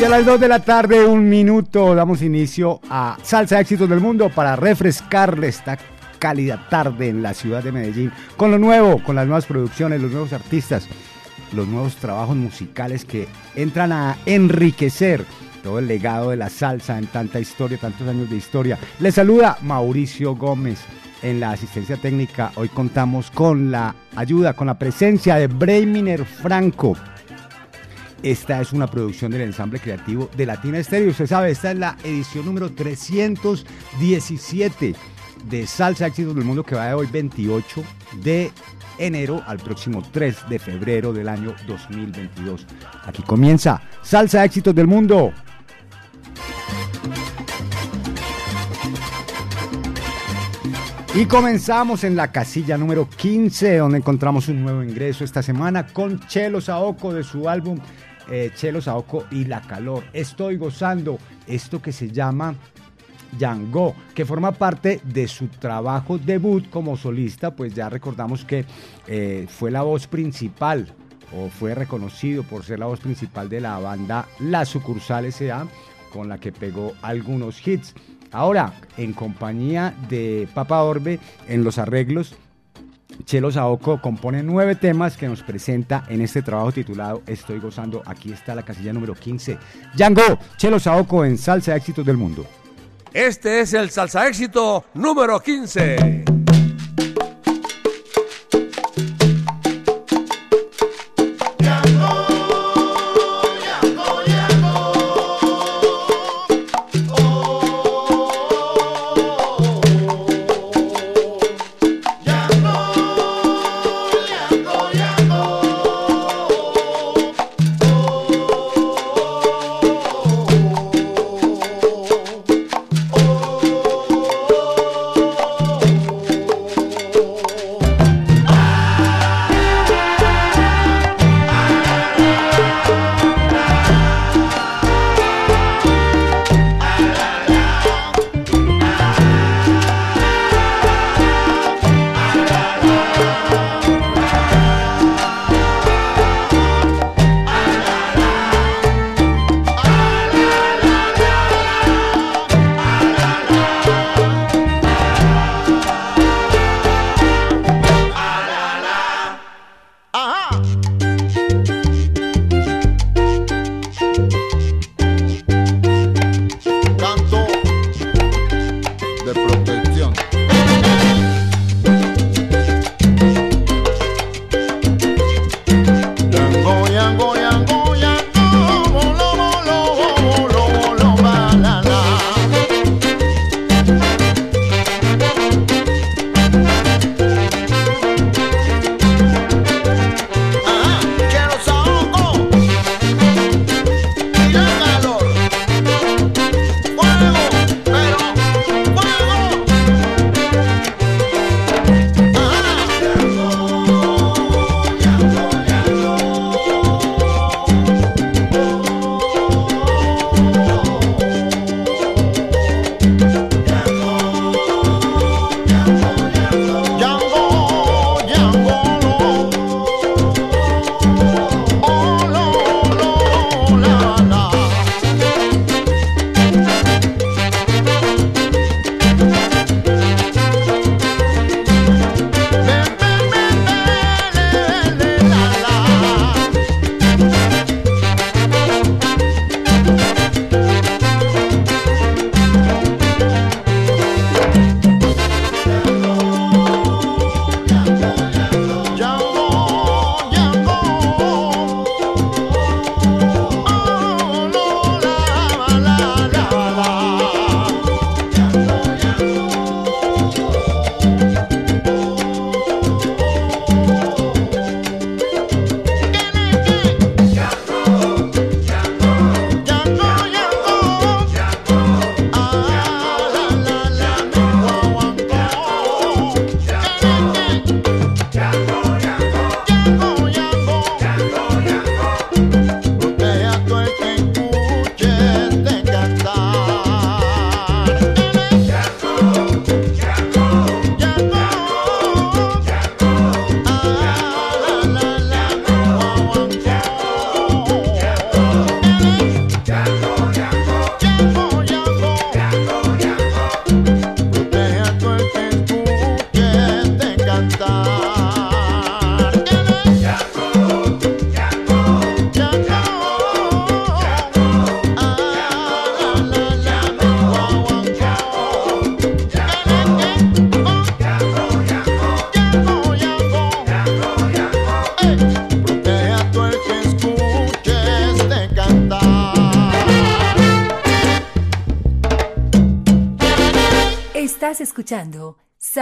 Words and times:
Y 0.00 0.04
a 0.04 0.08
las 0.08 0.24
2 0.24 0.38
de 0.38 0.46
la 0.46 0.60
tarde, 0.60 1.04
un 1.04 1.28
minuto, 1.28 1.92
damos 1.92 2.22
inicio 2.22 2.80
a 2.88 3.16
Salsa 3.20 3.58
Éxitos 3.58 3.88
del 3.88 3.98
Mundo 3.98 4.30
para 4.32 4.54
refrescarle 4.54 5.48
esta 5.48 5.76
cálida 6.20 6.68
tarde 6.70 7.08
en 7.08 7.20
la 7.20 7.34
ciudad 7.34 7.64
de 7.64 7.72
Medellín 7.72 8.12
con 8.36 8.52
lo 8.52 8.58
nuevo, 8.58 9.02
con 9.02 9.16
las 9.16 9.26
nuevas 9.26 9.46
producciones, 9.46 10.00
los 10.00 10.12
nuevos 10.12 10.32
artistas, 10.32 10.86
los 11.52 11.66
nuevos 11.66 11.96
trabajos 11.96 12.36
musicales 12.36 13.04
que 13.04 13.26
entran 13.56 13.90
a 13.90 14.16
enriquecer 14.24 15.24
todo 15.64 15.80
el 15.80 15.88
legado 15.88 16.30
de 16.30 16.36
la 16.36 16.48
salsa 16.48 16.96
en 16.96 17.08
tanta 17.08 17.40
historia, 17.40 17.76
tantos 17.76 18.06
años 18.06 18.30
de 18.30 18.36
historia. 18.36 18.78
Les 19.00 19.16
saluda 19.16 19.58
Mauricio 19.62 20.36
Gómez 20.36 20.78
en 21.22 21.40
la 21.40 21.50
asistencia 21.50 21.96
técnica. 21.96 22.52
Hoy 22.54 22.68
contamos 22.68 23.32
con 23.32 23.72
la 23.72 23.96
ayuda, 24.14 24.52
con 24.52 24.68
la 24.68 24.78
presencia 24.78 25.34
de 25.34 25.48
Breiminer 25.48 26.24
Franco 26.24 26.96
esta 28.22 28.60
es 28.60 28.72
una 28.72 28.88
producción 28.88 29.30
del 29.30 29.42
ensamble 29.42 29.80
creativo 29.80 30.28
de 30.36 30.46
Latina 30.46 30.78
Estéreo. 30.78 31.10
Usted 31.10 31.26
sabe, 31.26 31.50
esta 31.50 31.72
es 31.72 31.78
la 31.78 31.96
edición 32.02 32.44
número 32.44 32.72
317 32.72 34.94
de 35.48 35.66
Salsa 35.66 36.06
Éxitos 36.06 36.34
del 36.34 36.44
Mundo 36.44 36.64
que 36.64 36.74
va 36.74 36.86
de 36.86 36.94
hoy 36.94 37.08
28 37.10 37.84
de 38.22 38.50
enero 38.98 39.42
al 39.46 39.58
próximo 39.58 40.02
3 40.10 40.48
de 40.48 40.58
febrero 40.58 41.12
del 41.12 41.28
año 41.28 41.54
2022. 41.66 42.66
Aquí 43.04 43.22
comienza 43.22 43.80
Salsa 44.02 44.44
Éxitos 44.44 44.74
del 44.74 44.86
Mundo. 44.86 45.32
Y 51.14 51.24
comenzamos 51.24 52.04
en 52.04 52.14
la 52.14 52.30
casilla 52.30 52.78
número 52.78 53.08
15, 53.08 53.78
donde 53.78 53.98
encontramos 53.98 54.46
un 54.48 54.62
nuevo 54.62 54.84
ingreso 54.84 55.24
esta 55.24 55.42
semana 55.42 55.86
con 55.86 56.20
Chelo 56.28 56.60
Saoco 56.60 57.12
de 57.12 57.24
su 57.24 57.48
álbum 57.48 57.80
eh, 58.30 58.50
Chelo 58.54 58.80
Saoco 58.80 59.24
y 59.30 59.44
La 59.44 59.60
Calor. 59.60 60.04
Estoy 60.12 60.56
gozando 60.56 61.18
esto 61.46 61.80
que 61.80 61.92
se 61.92 62.10
llama 62.10 62.54
Yango, 63.38 63.94
que 64.14 64.24
forma 64.24 64.52
parte 64.52 65.00
de 65.04 65.28
su 65.28 65.48
trabajo 65.48 66.18
debut 66.18 66.68
como 66.70 66.96
solista, 66.96 67.54
pues 67.54 67.74
ya 67.74 67.88
recordamos 67.88 68.44
que 68.44 68.64
eh, 69.06 69.46
fue 69.48 69.70
la 69.70 69.82
voz 69.82 70.06
principal 70.06 70.92
o 71.36 71.48
fue 71.48 71.74
reconocido 71.74 72.42
por 72.42 72.64
ser 72.64 72.78
la 72.78 72.86
voz 72.86 73.00
principal 73.00 73.48
de 73.48 73.60
la 73.60 73.78
banda 73.78 74.26
La 74.40 74.64
Sucursal 74.64 75.26
S.A., 75.26 75.66
con 76.12 76.28
la 76.28 76.38
que 76.38 76.52
pegó 76.52 76.94
algunos 77.02 77.66
hits. 77.66 77.94
Ahora, 78.32 78.72
en 78.96 79.12
compañía 79.12 79.94
de 80.08 80.48
Papa 80.54 80.82
Orbe, 80.82 81.18
en 81.48 81.64
los 81.64 81.78
arreglos 81.78 82.34
Chelo 83.24 83.50
Saoco 83.50 84.00
compone 84.00 84.42
nueve 84.42 84.74
temas 84.74 85.16
que 85.16 85.28
nos 85.28 85.42
presenta 85.42 86.04
en 86.08 86.20
este 86.20 86.42
trabajo 86.42 86.72
titulado 86.72 87.22
Estoy 87.26 87.58
gozando. 87.58 88.02
Aquí 88.06 88.32
está 88.32 88.54
la 88.54 88.62
casilla 88.62 88.92
número 88.92 89.14
15. 89.14 89.58
Django, 89.94 90.38
Chelo 90.56 90.78
Saoco 90.78 91.24
en 91.24 91.38
Salsa 91.38 91.76
Éxitos 91.76 92.04
del 92.04 92.16
Mundo. 92.16 92.46
Este 93.12 93.60
es 93.60 93.72
el 93.72 93.90
Salsa 93.90 94.28
Éxito 94.28 94.84
número 94.94 95.40
15. 95.40 96.37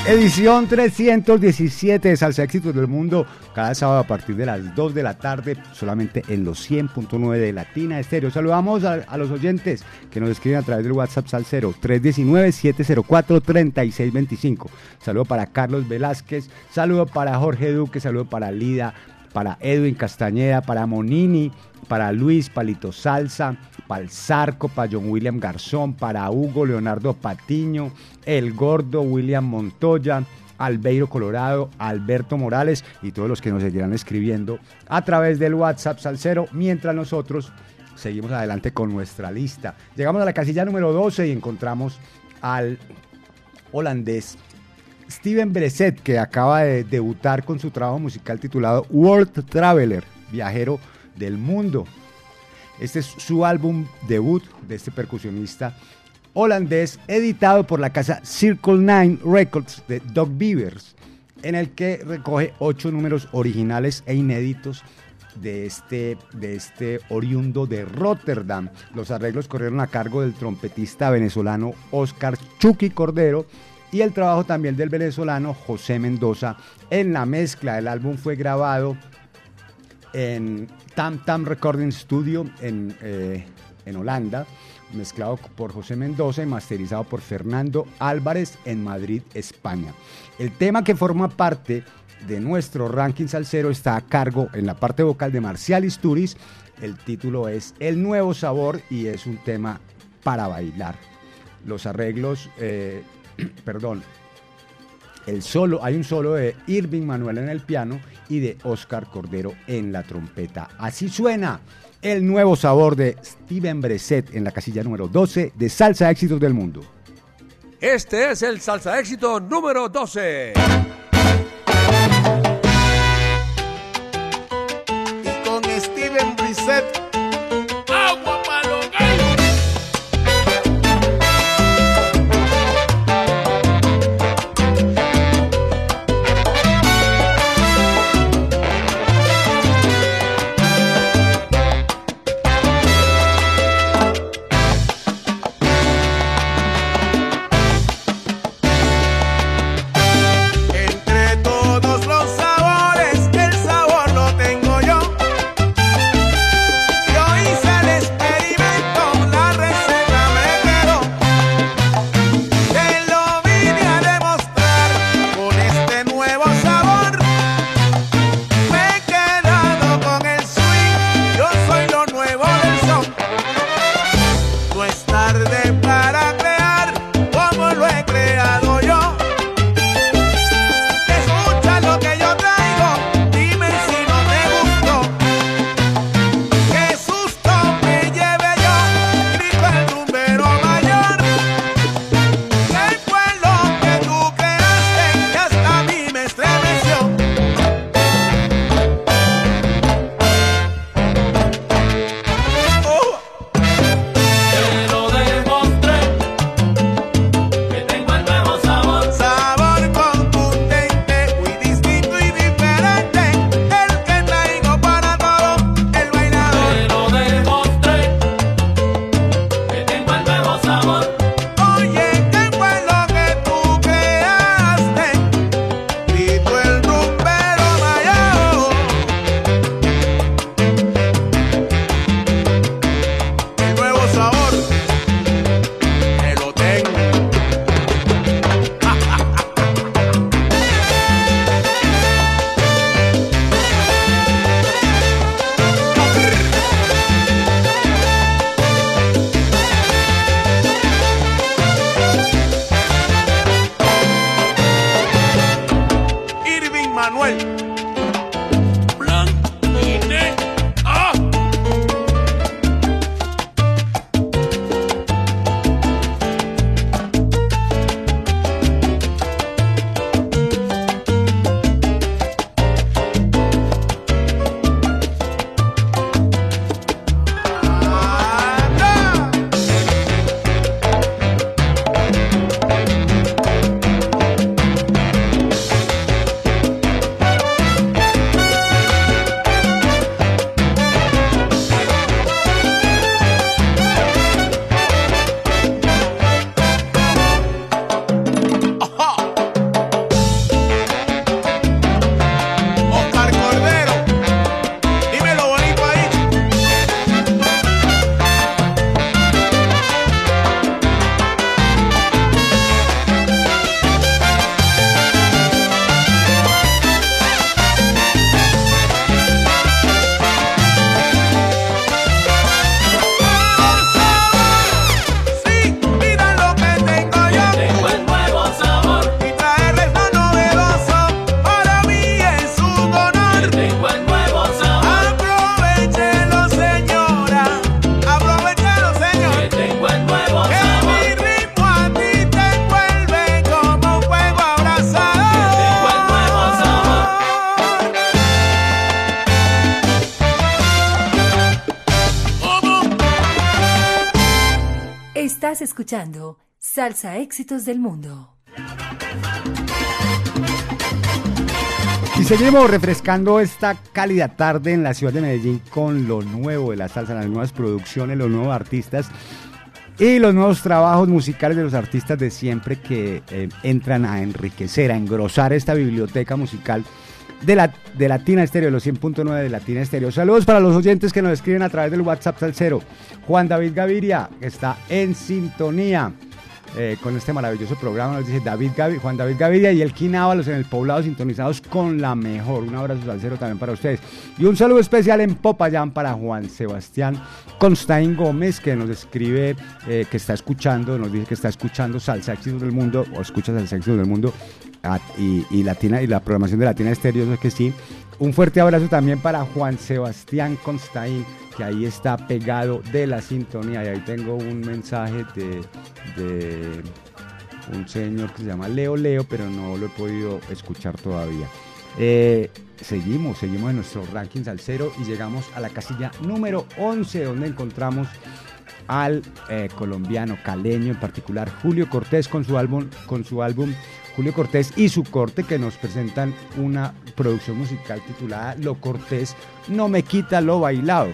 Edición 0.07 0.69
317 0.69 2.11
de 2.11 2.17
Salsa 2.19 2.43
Éxitos 2.43 2.75
del 2.75 2.87
Mundo, 2.87 3.25
cada 3.55 3.75
sábado 3.75 4.01
a 4.01 4.07
partir 4.07 4.37
de 4.37 4.45
las 4.45 4.75
2 4.75 4.93
de 4.93 5.03
la 5.03 5.17
tarde, 5.17 5.57
solamente 5.73 6.23
en 6.29 6.45
los 6.45 6.71
100.9 6.71 7.39
de 7.39 7.55
Latina 7.55 7.99
Estéreo. 7.99 8.31
Saludamos 8.31 8.85
a, 8.85 9.17
los 9.17 9.31
oyentes 9.31 9.83
que 10.11 10.21
nos 10.21 10.29
escriben 10.29 10.59
a 10.59 10.63
través 10.63 10.85
del 10.85 10.93
WhatsApp 10.93 11.27
Salcero 11.27 11.73
319-704-3625. 11.81 14.67
Saludo 15.01 15.25
para 15.25 15.47
Carlos 15.47 15.89
Velázquez, 15.89 16.51
saludo 16.71 17.07
para 17.07 17.39
Jorge 17.39 17.73
Duque, 17.73 18.01
saludo 18.01 18.27
para 18.27 18.53
Lida, 18.53 18.93
para 19.35 19.59
Edwin 19.61 19.97
Castañeda, 19.97 20.63
para 20.63 20.87
Monini, 20.87 21.53
para 21.89 22.13
Luis 22.13 22.49
Palito 22.49 22.93
Salsa, 22.93 23.57
para 23.89 24.03
el 24.03 24.09
Zarco, 24.09 24.69
para 24.69 24.89
John 24.91 25.11
William 25.11 25.41
Garzón, 25.41 25.93
para 25.93 26.31
Hugo 26.31 26.65
Leonardo 26.65 27.13
Patiño, 27.13 27.93
El 28.25 28.55
Gordo, 28.55 29.03
William 29.03 29.45
Montoya, 29.45 30.23
Albeiro 30.57 31.09
Colorado, 31.09 31.69
Alberto 31.79 32.39
Morales 32.39 32.85
y 33.03 33.11
todos 33.11 33.29
los 33.29 33.43
que 33.43 33.51
nos 33.51 33.63
seguirán 33.63 33.93
escribiendo 33.93 34.61
a 34.89 35.05
través 35.05 35.41
del 35.41 35.55
WhatsApp 35.55 35.99
Salcero, 35.99 36.47
mientras 36.53 36.95
nosotros 36.95 37.53
seguimos 37.97 38.31
adelante 38.31 38.73
con 38.73 38.93
nuestra 38.93 39.33
lista. 39.33 39.75
Llegamos 39.97 40.23
a 40.23 40.25
la 40.25 40.33
casilla 40.33 40.65
número 40.65 40.93
12 40.93 41.27
y 41.27 41.33
encontramos 41.33 41.99
al 42.41 42.79
holandés 43.73 44.39
Steven 45.11 45.53
Breset, 45.53 46.01
que 46.01 46.19
acaba 46.19 46.63
de 46.63 46.85
debutar 46.85 47.45
con 47.45 47.59
su 47.59 47.71
trabajo 47.71 47.99
musical 47.99 48.41
titulado 48.41 48.87
World 48.91 49.45
Traveler, 49.47 50.05
viajero 50.31 50.79
del 51.17 51.39
mundo. 51.39 51.87
Este 52.81 52.99
es 52.99 53.07
su 53.07 53.45
álbum 53.45 53.87
debut 54.09 54.43
de 54.67 54.75
este 54.75 54.91
percusionista 54.91 55.77
holandés, 56.35 56.99
editado 57.07 57.65
por 57.67 57.81
la 57.81 57.93
casa 57.93 58.21
Circle 58.25 58.79
Nine 58.79 59.19
Records 59.25 59.83
de 59.89 60.01
Doc 60.01 60.29
Beavers, 60.33 60.97
en 61.43 61.55
el 61.55 61.71
que 61.71 62.03
recoge 62.05 62.53
ocho 62.59 62.91
números 62.91 63.29
originales 63.33 64.03
e 64.07 64.15
inéditos 64.15 64.83
de 65.37 65.67
este, 65.67 66.17
de 66.33 66.57
este 66.57 67.01
oriundo 67.09 67.67
de 67.67 67.85
Rotterdam. 67.85 68.69
Los 68.95 69.11
arreglos 69.11 69.49
corrieron 69.49 69.81
a 69.81 69.87
cargo 69.87 70.23
del 70.23 70.35
trompetista 70.35 71.11
venezolano 71.11 71.73
Oscar 71.91 72.37
Chucky 72.59 72.91
Cordero 72.91 73.47
y 73.95 74.03
el 74.03 74.13
trabajo 74.13 74.43
también 74.43 74.75
del 74.75 74.89
venezolano 74.89 75.55
José 75.55 76.01
Mendoza 76.01 76.57
en 76.91 77.13
la 77.13 77.25
mezcla. 77.27 77.79
El 77.79 77.87
álbum 77.87 78.17
fue 78.17 78.35
grabado 78.35 78.97
en 80.13 80.67
Tam 80.97 81.25
Tam 81.25 81.45
Recording 81.45 81.93
Studio 81.93 82.45
en, 82.61 82.97
eh, 83.03 83.47
en 83.87 83.97
Holanda, 83.97 84.47
mezclado 84.95 85.37
por 85.37 85.73
José 85.73 85.95
Mendoza 85.95 86.43
y 86.43 86.47
masterizado 86.47 87.05
por 87.05 87.21
Fernando 87.21 87.87
Álvarez 88.01 88.59
en 88.65 88.83
Madrid, 88.83 89.23
España. 89.33 89.95
El 90.41 90.51
tema 90.51 90.83
que 90.83 90.97
forma 90.97 91.29
parte 91.29 91.85
de 92.27 92.41
nuestro 92.41 92.89
ranking 92.89 93.29
salsero 93.29 93.71
está 93.71 93.95
a 93.95 94.01
cargo 94.01 94.49
en 94.55 94.67
la 94.67 94.75
parte 94.75 95.05
vocal 95.05 95.31
de 95.31 95.41
Marcial 95.41 95.85
Isturiz. 95.85 96.37
El 96.83 96.97
título 96.97 97.49
es 97.49 97.77
El 97.79 98.03
Nuevo 98.03 98.35
Sabor 98.35 98.81
y 98.91 99.07
es 99.07 99.25
un 99.25 99.37
tema 99.37 99.81
para 100.25 100.49
bailar. 100.49 100.97
Los 101.65 101.87
arreglos, 101.87 102.51
eh, 102.59 103.05
perdón, 103.65 104.03
el 105.27 105.43
solo, 105.43 105.83
hay 105.83 105.95
un 105.95 106.05
solo 106.05 106.35
de 106.35 106.55
Irving 106.67 107.03
Manuel 107.03 107.39
en 107.39 107.49
el 107.49 107.61
piano 107.61 108.01
y 108.29 108.41
de 108.41 108.59
Oscar 108.65 109.07
Cordero 109.11 109.55
en 109.67 109.93
la 109.93 110.03
trompeta. 110.03 110.69
Así 110.79 111.09
suena 111.09 111.61
el 112.03 112.27
nuevo 112.27 112.57
sabor 112.57 112.97
de 112.97 113.17
Steven 113.25 113.81
Breset 113.81 114.35
en 114.35 114.45
la 114.45 114.51
casilla 114.51 114.83
número 114.83 115.09
12 115.09 115.53
de 115.55 115.69
Salsa 115.69 116.11
Éxitos 116.11 116.39
del 116.41 116.53
Mundo. 116.53 116.83
Este 117.85 118.31
es 118.31 118.41
el 118.41 118.63
salsa 118.63 118.99
éxito 118.99 119.41
número 119.41 119.91
12. 119.91 120.55
Y 125.23 125.47
con 125.47 125.63
Steven 125.65 126.35
Brissett, 126.35 127.04
escuchando 355.85 356.39
Salsa 356.59 357.19
Éxitos 357.19 357.67
del 357.67 357.79
Mundo. 357.79 358.39
Y 362.19 362.25
seguimos 362.25 362.71
refrescando 362.71 363.39
esta 363.39 363.75
cálida 363.93 364.29
tarde 364.29 364.73
en 364.73 364.83
la 364.83 364.95
ciudad 364.95 365.13
de 365.13 365.21
Medellín 365.21 365.61
con 365.69 366.09
lo 366.09 366.23
nuevo 366.23 366.71
de 366.71 366.79
la 366.79 366.89
salsa, 366.89 367.13
las 367.13 367.27
nuevas 367.27 367.53
producciones, 367.53 368.17
los 368.17 368.31
nuevos 368.31 368.55
artistas 368.55 369.11
y 369.99 370.19
los 370.21 370.33
nuevos 370.33 370.63
trabajos 370.63 371.07
musicales 371.07 371.59
de 371.59 371.65
los 371.65 371.75
artistas 371.75 372.19
de 372.19 372.31
siempre 372.31 372.81
que 372.81 373.23
eh, 373.31 373.51
entran 373.63 374.07
a 374.07 374.23
enriquecer, 374.23 374.91
a 374.91 374.97
engrosar 374.97 375.53
esta 375.53 375.75
biblioteca 375.75 376.35
musical 376.35 376.83
de, 377.45 377.57
la, 377.57 377.73
de 377.97 378.09
Latina 378.09 378.43
Estéreo, 378.43 378.71
los 378.71 378.87
100.9 378.87 379.43
de 379.43 379.49
Latina 379.49 379.81
Estéreo. 379.81 380.11
Saludos 380.11 380.45
para 380.45 380.61
los 380.61 380.75
oyentes 380.75 381.13
que 381.13 381.23
nos 381.23 381.33
escriben 381.33 381.63
a 381.63 381.69
través 381.69 381.91
del 381.91 382.01
WhatsApp 382.03 382.39
Salcero. 382.39 382.83
Juan 383.27 383.49
David 383.49 383.73
Gaviria, 383.75 384.29
está 384.41 384.77
en 384.89 385.15
sintonía 385.15 386.13
eh, 386.77 386.97
con 387.03 387.17
este 387.17 387.33
maravilloso 387.33 387.75
programa, 387.77 388.15
nos 388.19 388.27
dice 388.27 388.41
David 388.41 388.71
Gavi- 388.77 388.99
Juan 388.99 389.17
David 389.17 389.37
Gaviria 389.39 389.73
y 389.73 389.83
el 389.83 389.93
Ábalos 390.15 390.49
en 390.49 390.55
el 390.55 390.65
poblado 390.65 391.03
sintonizados 391.03 391.61
con 391.61 392.01
la 392.01 392.15
mejor. 392.15 392.65
Un 392.65 392.75
abrazo 392.75 393.03
salsero 393.07 393.37
también 393.37 393.59
para 393.59 393.73
ustedes. 393.73 394.01
Y 394.39 394.45
un 394.45 394.57
saludo 394.57 394.81
especial 394.81 395.21
en 395.21 395.35
Popayán 395.35 395.93
para 395.93 396.13
Juan 396.13 396.49
Sebastián 396.49 397.21
Constain 397.59 398.17
Gómez, 398.17 398.61
que 398.61 398.77
nos 398.77 398.91
escribe 398.91 399.57
eh, 399.89 400.07
que 400.11 400.17
está 400.17 400.35
escuchando, 400.35 400.99
nos 400.99 401.13
dice 401.13 401.27
que 401.27 401.35
está 401.35 401.49
escuchando 401.49 402.01
Salsa 402.01 402.35
del 402.35 402.73
Mundo, 402.73 403.05
o 403.17 403.21
escucha 403.21 403.53
Salsa 403.53 403.77
del 403.77 404.07
Mundo 404.07 404.33
ah, 404.83 404.99
y, 405.19 405.45
y 405.51 405.63
Latina, 405.63 406.03
y 406.03 406.07
la 406.07 406.21
programación 406.21 406.61
de 406.61 406.67
Latina 406.67 406.91
Estéreo, 406.91 407.33
es 407.33 407.39
que 407.41 407.51
sí. 407.51 407.73
Un 408.19 408.33
fuerte 408.33 408.61
abrazo 408.61 408.89
también 408.89 409.19
para 409.19 409.45
Juan 409.45 409.77
Sebastián 409.77 410.57
Constain, 410.63 411.27
que 411.57 411.65
ahí 411.65 411.85
está 411.85 412.17
pegado 412.17 412.81
de 412.93 413.07
la 413.07 413.21
sintonía. 413.21 413.85
Y 413.85 413.89
ahí 413.89 414.01
tengo 414.07 414.35
un 414.35 414.61
mensaje 414.61 415.25
de, 416.17 416.83
un 417.73 417.89
señor 417.89 418.33
que 418.33 418.43
se 418.43 418.49
llama 418.49 418.69
Leo 418.69 418.97
Leo, 418.97 419.25
pero 419.25 419.49
no 419.51 419.77
lo 419.77 419.87
he 419.87 419.89
podido 419.91 420.41
escuchar 420.51 420.97
todavía. 420.97 421.49
Eh, 421.99 422.51
seguimos, 422.81 423.39
seguimos 423.39 423.71
en 423.71 423.77
nuestro 423.77 424.05
ranking 424.13 424.45
salsero 424.45 424.93
y 425.01 425.05
llegamos 425.05 425.45
a 425.57 425.61
la 425.61 425.71
casilla 425.71 426.13
número 426.21 426.67
11, 426.79 427.25
donde 427.25 427.49
encontramos 427.49 428.07
al 428.87 429.23
eh, 429.49 429.69
colombiano 429.77 430.37
caleño, 430.45 430.93
en 430.93 431.01
particular 431.01 431.51
Julio 431.63 431.89
Cortés 431.89 432.29
con 432.29 432.45
su 432.45 432.59
álbum, 432.59 432.89
con 433.07 433.25
su 433.25 433.43
álbum 433.43 433.73
Julio 434.17 434.33
Cortés 434.33 434.73
y 434.77 434.89
su 434.89 435.03
corte 435.05 435.45
que 435.45 435.59
nos 435.59 435.75
presentan 435.77 436.35
una 436.57 436.95
producción 437.17 437.59
musical 437.59 438.01
titulada 438.07 438.55
Lo 438.57 438.81
Cortés 438.81 439.35
no 439.69 439.89
me 439.89 440.03
quita 440.03 440.41
lo 440.41 440.61
bailado. 440.61 441.13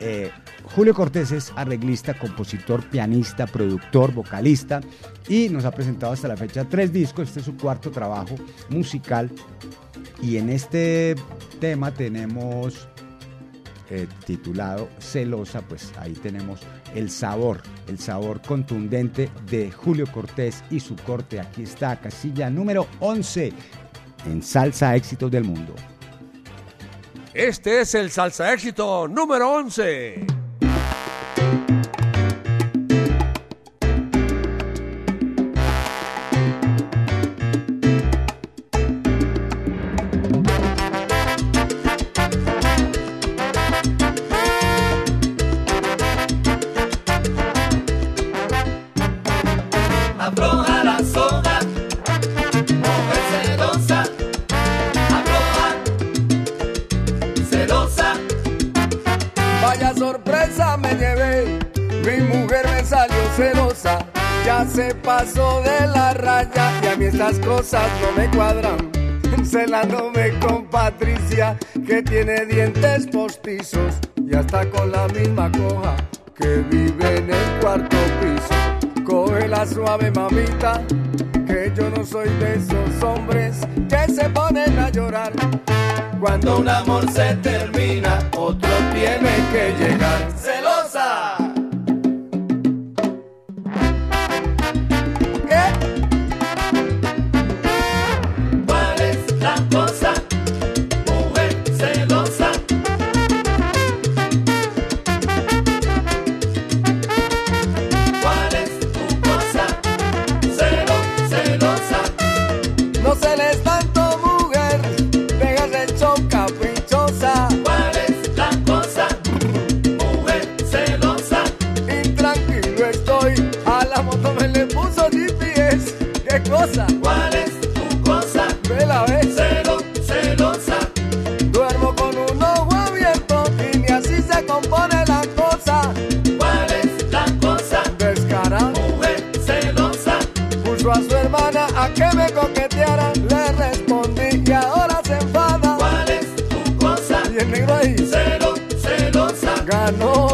Eh, 0.00 0.30
Julio 0.74 0.94
Cortés 0.94 1.30
es 1.30 1.52
arreglista, 1.56 2.14
compositor, 2.14 2.84
pianista, 2.84 3.46
productor, 3.46 4.12
vocalista 4.12 4.80
y 5.28 5.48
nos 5.48 5.64
ha 5.64 5.70
presentado 5.70 6.12
hasta 6.12 6.28
la 6.28 6.36
fecha 6.36 6.64
tres 6.64 6.92
discos. 6.92 7.28
Este 7.28 7.40
es 7.40 7.46
su 7.46 7.56
cuarto 7.56 7.90
trabajo 7.90 8.34
musical 8.68 9.30
y 10.22 10.36
en 10.36 10.50
este 10.50 11.14
tema 11.60 11.92
tenemos 11.92 12.88
eh, 13.90 14.06
titulado 14.26 14.88
Celosa, 14.98 15.60
pues 15.62 15.92
ahí 15.98 16.14
tenemos 16.14 16.60
el 16.94 17.10
sabor, 17.10 17.62
el 17.88 17.98
sabor 17.98 18.40
contundente 18.42 19.30
de 19.50 19.70
Julio 19.70 20.06
Cortés 20.10 20.62
y 20.70 20.80
su 20.80 20.96
corte. 20.96 21.40
Aquí 21.40 21.62
está, 21.64 22.00
casilla 22.00 22.50
número 22.50 22.86
11 23.00 23.52
en 24.26 24.42
Salsa 24.42 24.94
Éxitos 24.96 25.30
del 25.30 25.44
Mundo. 25.44 25.74
Este 27.34 27.80
es 27.80 27.96
el 27.96 28.12
salsa 28.12 28.52
éxito 28.52 29.08
número 29.08 29.50
11. 29.54 30.24
Ya 64.44 64.66
se 64.66 64.94
pasó 64.96 65.62
de 65.62 65.86
la 65.86 66.12
raya 66.14 66.80
y 66.82 66.86
a 66.86 66.96
mí 66.96 67.06
estas 67.06 67.38
cosas 67.38 67.84
no 68.02 68.22
me 68.22 68.28
cuadran. 68.30 68.90
Celándome 69.44 70.38
con 70.38 70.66
Patricia, 70.66 71.56
que 71.86 72.02
tiene 72.02 72.46
dientes 72.46 73.06
postizos 73.08 73.94
y 74.16 74.34
hasta 74.34 74.68
con 74.70 74.90
la 74.90 75.06
misma 75.08 75.50
coja 75.52 75.96
que 76.34 76.58
vive 76.70 77.18
en 77.18 77.30
el 77.30 77.60
cuarto 77.60 77.96
piso. 78.20 79.04
Coge 79.04 79.48
la 79.48 79.66
suave 79.66 80.10
mamita, 80.10 80.82
que 81.46 81.72
yo 81.76 81.90
no 81.90 82.04
soy 82.04 82.28
de 82.38 82.54
esos 82.56 83.02
hombres 83.02 83.60
que 83.88 84.12
se 84.12 84.28
ponen 84.30 84.78
a 84.78 84.90
llorar. 84.90 85.32
Cuando 86.20 86.58
un 86.58 86.68
amor 86.68 87.10
se 87.10 87.34
termina, 87.36 88.18
otro 88.36 88.70
tiene 88.92 89.30
que 89.52 89.74
llegar. 89.78 90.32
¡Celosa! 90.36 91.43
Celosa. 149.92 150.33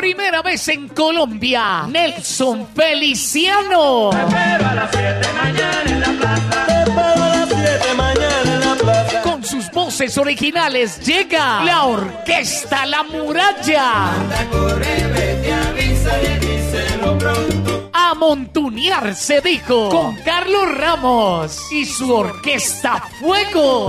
Primera 0.00 0.40
vez 0.40 0.66
en 0.68 0.88
Colombia, 0.88 1.84
Nelson 1.86 2.66
Feliciano. 2.74 4.08
pero 4.08 4.66
a 4.66 4.74
las 4.74 4.90
7 4.92 5.28
mañana 5.34 5.82
en 5.84 6.00
la 6.00 6.12
plaza. 6.18 6.66
Te 6.66 6.72
espero 6.90 7.22
a 7.22 7.28
las 7.28 7.48
7 7.50 7.94
mañana 7.98 8.54
en 8.54 8.60
la 8.60 8.74
plaza. 8.76 9.20
Con 9.20 9.44
sus 9.44 9.70
voces 9.70 10.16
originales 10.16 11.04
llega 11.04 11.62
la 11.64 11.84
Orquesta 11.84 12.86
La 12.86 13.02
Muralla. 13.02 14.12
A 17.92 18.14
montunear 18.14 19.14
se 19.14 19.42
dijo 19.42 19.90
con 19.90 20.16
Carlos 20.24 20.78
Ramos 20.78 21.60
y 21.72 21.84
su 21.84 22.10
Orquesta 22.10 23.04
Fuego. 23.20 23.88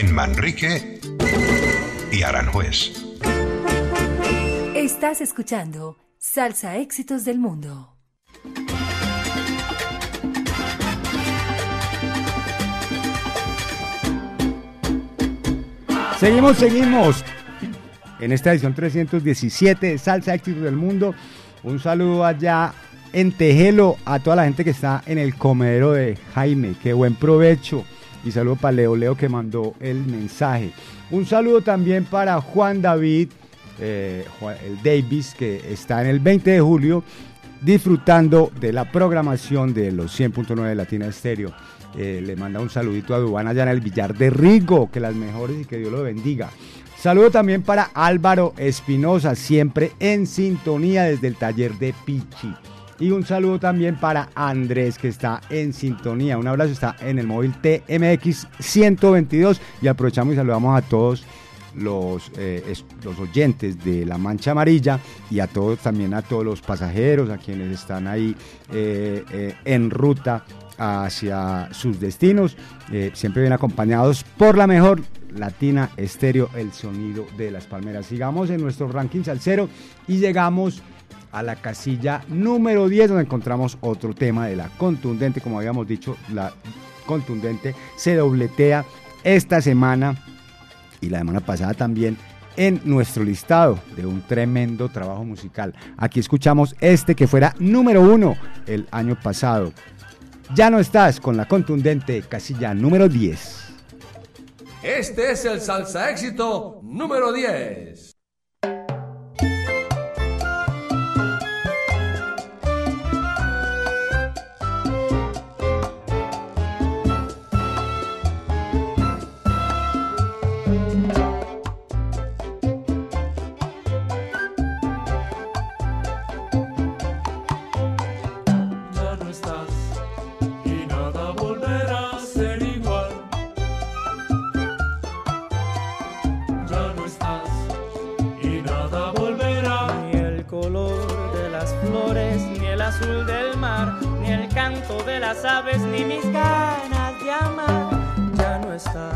En 0.00 0.14
Manrique 0.14 1.00
y 2.12 2.22
Aranjuez. 2.22 2.92
Estás 4.76 5.20
escuchando 5.20 5.96
Salsa 6.18 6.76
Éxitos 6.76 7.24
del 7.24 7.40
Mundo. 7.40 7.96
Seguimos, 16.20 16.58
seguimos. 16.58 17.24
En 18.20 18.30
esta 18.30 18.52
edición 18.52 18.74
317 18.74 19.84
de 19.84 19.98
Salsa 19.98 20.32
Éxitos 20.32 20.62
del 20.62 20.76
Mundo. 20.76 21.12
Un 21.64 21.80
saludo 21.80 22.24
allá 22.24 22.72
en 23.12 23.32
Tejelo 23.32 23.96
a 24.04 24.20
toda 24.20 24.36
la 24.36 24.44
gente 24.44 24.62
que 24.62 24.70
está 24.70 25.02
en 25.06 25.18
el 25.18 25.34
comedero 25.34 25.90
de 25.90 26.16
Jaime. 26.34 26.76
Qué 26.80 26.92
buen 26.92 27.16
provecho. 27.16 27.84
Y 28.28 28.32
saludo 28.32 28.56
para 28.56 28.72
Leo 28.72 28.94
Leo 28.94 29.16
que 29.16 29.30
mandó 29.30 29.74
el 29.80 30.04
mensaje. 30.04 30.72
Un 31.10 31.24
saludo 31.24 31.62
también 31.62 32.04
para 32.04 32.38
Juan 32.42 32.82
David, 32.82 33.30
eh, 33.80 34.26
el 34.66 34.82
Davis, 34.82 35.34
que 35.34 35.72
está 35.72 36.02
en 36.02 36.08
el 36.08 36.20
20 36.20 36.50
de 36.50 36.60
julio 36.60 37.02
disfrutando 37.62 38.52
de 38.60 38.74
la 38.74 38.92
programación 38.92 39.72
de 39.72 39.92
los 39.92 40.20
100.9 40.20 40.62
de 40.62 40.74
Latina 40.74 41.06
Estéreo. 41.06 41.54
Eh, 41.96 42.22
le 42.22 42.36
manda 42.36 42.60
un 42.60 42.68
saludito 42.68 43.14
a 43.14 43.18
Dubán 43.18 43.48
allá 43.48 43.62
en 43.62 43.70
el 43.70 43.80
Villar 43.80 44.14
de 44.14 44.28
Rigo, 44.28 44.90
que 44.90 45.00
las 45.00 45.14
mejores 45.14 45.62
y 45.62 45.64
que 45.64 45.78
Dios 45.78 45.90
lo 45.90 46.02
bendiga. 46.02 46.50
Saludo 46.98 47.30
también 47.30 47.62
para 47.62 47.84
Álvaro 47.94 48.52
Espinosa, 48.58 49.36
siempre 49.36 49.92
en 50.00 50.26
sintonía 50.26 51.04
desde 51.04 51.28
el 51.28 51.36
taller 51.36 51.78
de 51.78 51.94
Pichi. 52.04 52.54
Y 53.00 53.10
un 53.10 53.24
saludo 53.24 53.60
también 53.60 53.96
para 53.96 54.28
Andrés, 54.34 54.98
que 54.98 55.08
está 55.08 55.40
en 55.50 55.72
sintonía. 55.72 56.36
Un 56.36 56.48
abrazo, 56.48 56.72
está 56.72 56.96
en 57.00 57.18
el 57.18 57.26
móvil 57.26 57.54
TMX 57.54 58.48
122. 58.58 59.60
Y 59.80 59.86
aprovechamos 59.86 60.34
y 60.34 60.36
saludamos 60.36 60.76
a 60.76 60.82
todos 60.82 61.24
los, 61.76 62.32
eh, 62.36 62.74
los 63.04 63.18
oyentes 63.20 63.82
de 63.84 64.04
La 64.04 64.18
Mancha 64.18 64.50
Amarilla 64.50 64.98
y 65.30 65.38
a 65.38 65.46
todos, 65.46 65.78
también 65.78 66.12
a 66.12 66.22
todos 66.22 66.44
los 66.44 66.60
pasajeros, 66.60 67.30
a 67.30 67.38
quienes 67.38 67.70
están 67.72 68.08
ahí 68.08 68.34
eh, 68.72 69.24
eh, 69.30 69.54
en 69.64 69.90
ruta 69.90 70.44
hacia 70.76 71.68
sus 71.72 72.00
destinos. 72.00 72.56
Siempre 73.12 73.42
bien 73.42 73.52
acompañados 73.52 74.24
por 74.24 74.56
la 74.56 74.66
mejor 74.66 75.02
Latina 75.36 75.90
Estéreo, 75.96 76.50
el 76.54 76.72
sonido 76.72 77.26
de 77.36 77.50
las 77.50 77.66
palmeras. 77.66 78.06
Sigamos 78.06 78.50
en 78.50 78.60
nuestro 78.60 78.88
ranking 78.88 79.22
salsero 79.22 79.68
y 80.06 80.18
llegamos 80.18 80.82
a 81.32 81.42
la 81.42 81.56
casilla 81.56 82.22
número 82.28 82.88
10, 82.88 83.08
donde 83.08 83.24
encontramos 83.24 83.78
otro 83.80 84.14
tema 84.14 84.46
de 84.46 84.56
la 84.56 84.68
contundente, 84.78 85.40
como 85.40 85.58
habíamos 85.58 85.86
dicho, 85.86 86.16
la 86.32 86.52
contundente 87.06 87.74
se 87.96 88.14
dobletea 88.16 88.84
esta 89.24 89.60
semana 89.60 90.16
y 91.00 91.08
la 91.08 91.18
semana 91.18 91.40
pasada 91.40 91.74
también 91.74 92.16
en 92.56 92.80
nuestro 92.84 93.22
listado 93.22 93.78
de 93.96 94.04
un 94.04 94.22
tremendo 94.22 94.88
trabajo 94.88 95.24
musical. 95.24 95.74
Aquí 95.96 96.18
escuchamos 96.20 96.74
este 96.80 97.14
que 97.14 97.28
fuera 97.28 97.54
número 97.58 98.02
uno 98.02 98.36
el 98.66 98.88
año 98.90 99.18
pasado. 99.20 99.72
Ya 100.54 100.68
no 100.70 100.80
estás 100.80 101.20
con 101.20 101.36
la 101.36 101.46
contundente 101.46 102.22
casilla 102.22 102.74
número 102.74 103.08
10. 103.08 103.68
Este 104.82 105.32
es 105.32 105.44
el 105.44 105.60
salsa 105.60 106.10
éxito 106.10 106.80
número 106.82 107.32
10. 107.32 108.17
azul 142.88 143.26
del 143.26 143.54
mar, 143.58 143.98
ni 144.20 144.32
el 144.32 144.48
canto 144.48 145.02
de 145.02 145.20
las 145.20 145.44
aves, 145.44 145.78
ni 145.80 146.04
mis 146.06 146.24
ganas 146.32 147.22
de 147.22 147.30
amar, 147.30 147.90
ya 148.34 148.58
no 148.58 148.72
está. 148.72 149.12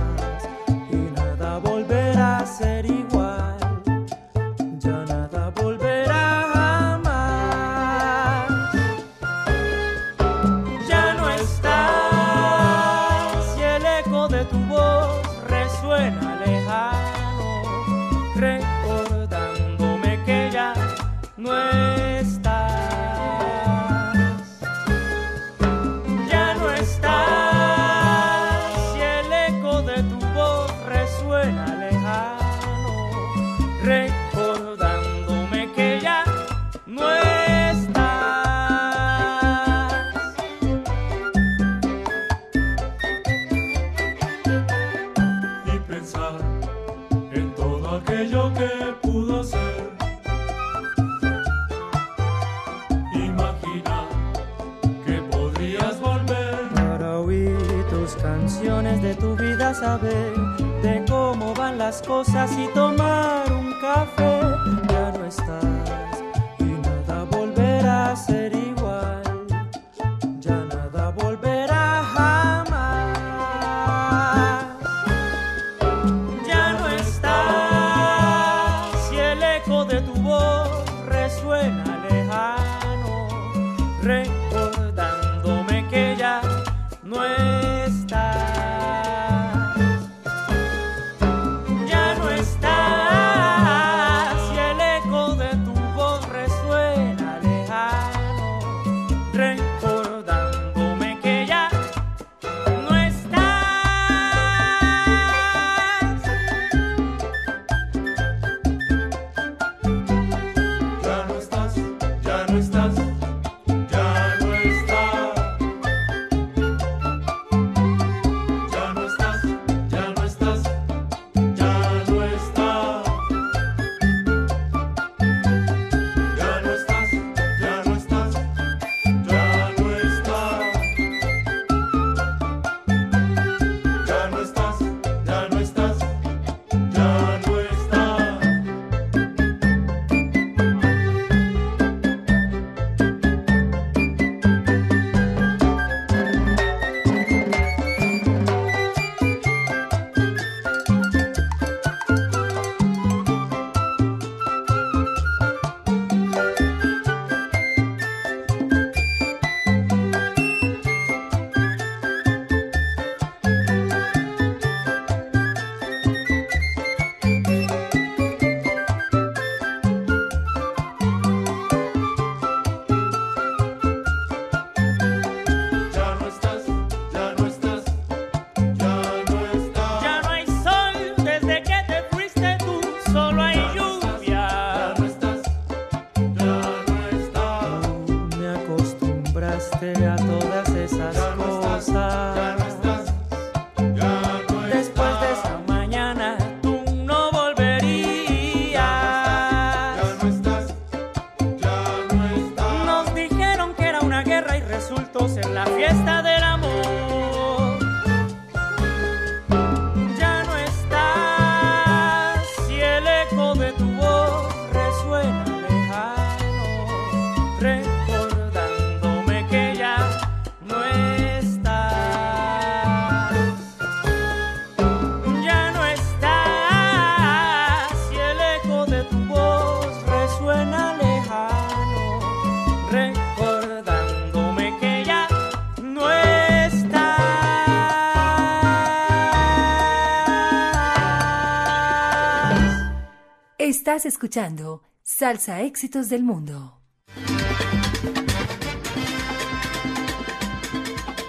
Escuchando 244.05 244.82
Salsa 245.03 245.62
Éxitos 245.62 246.09
del 246.09 246.24
Mundo. 246.24 246.80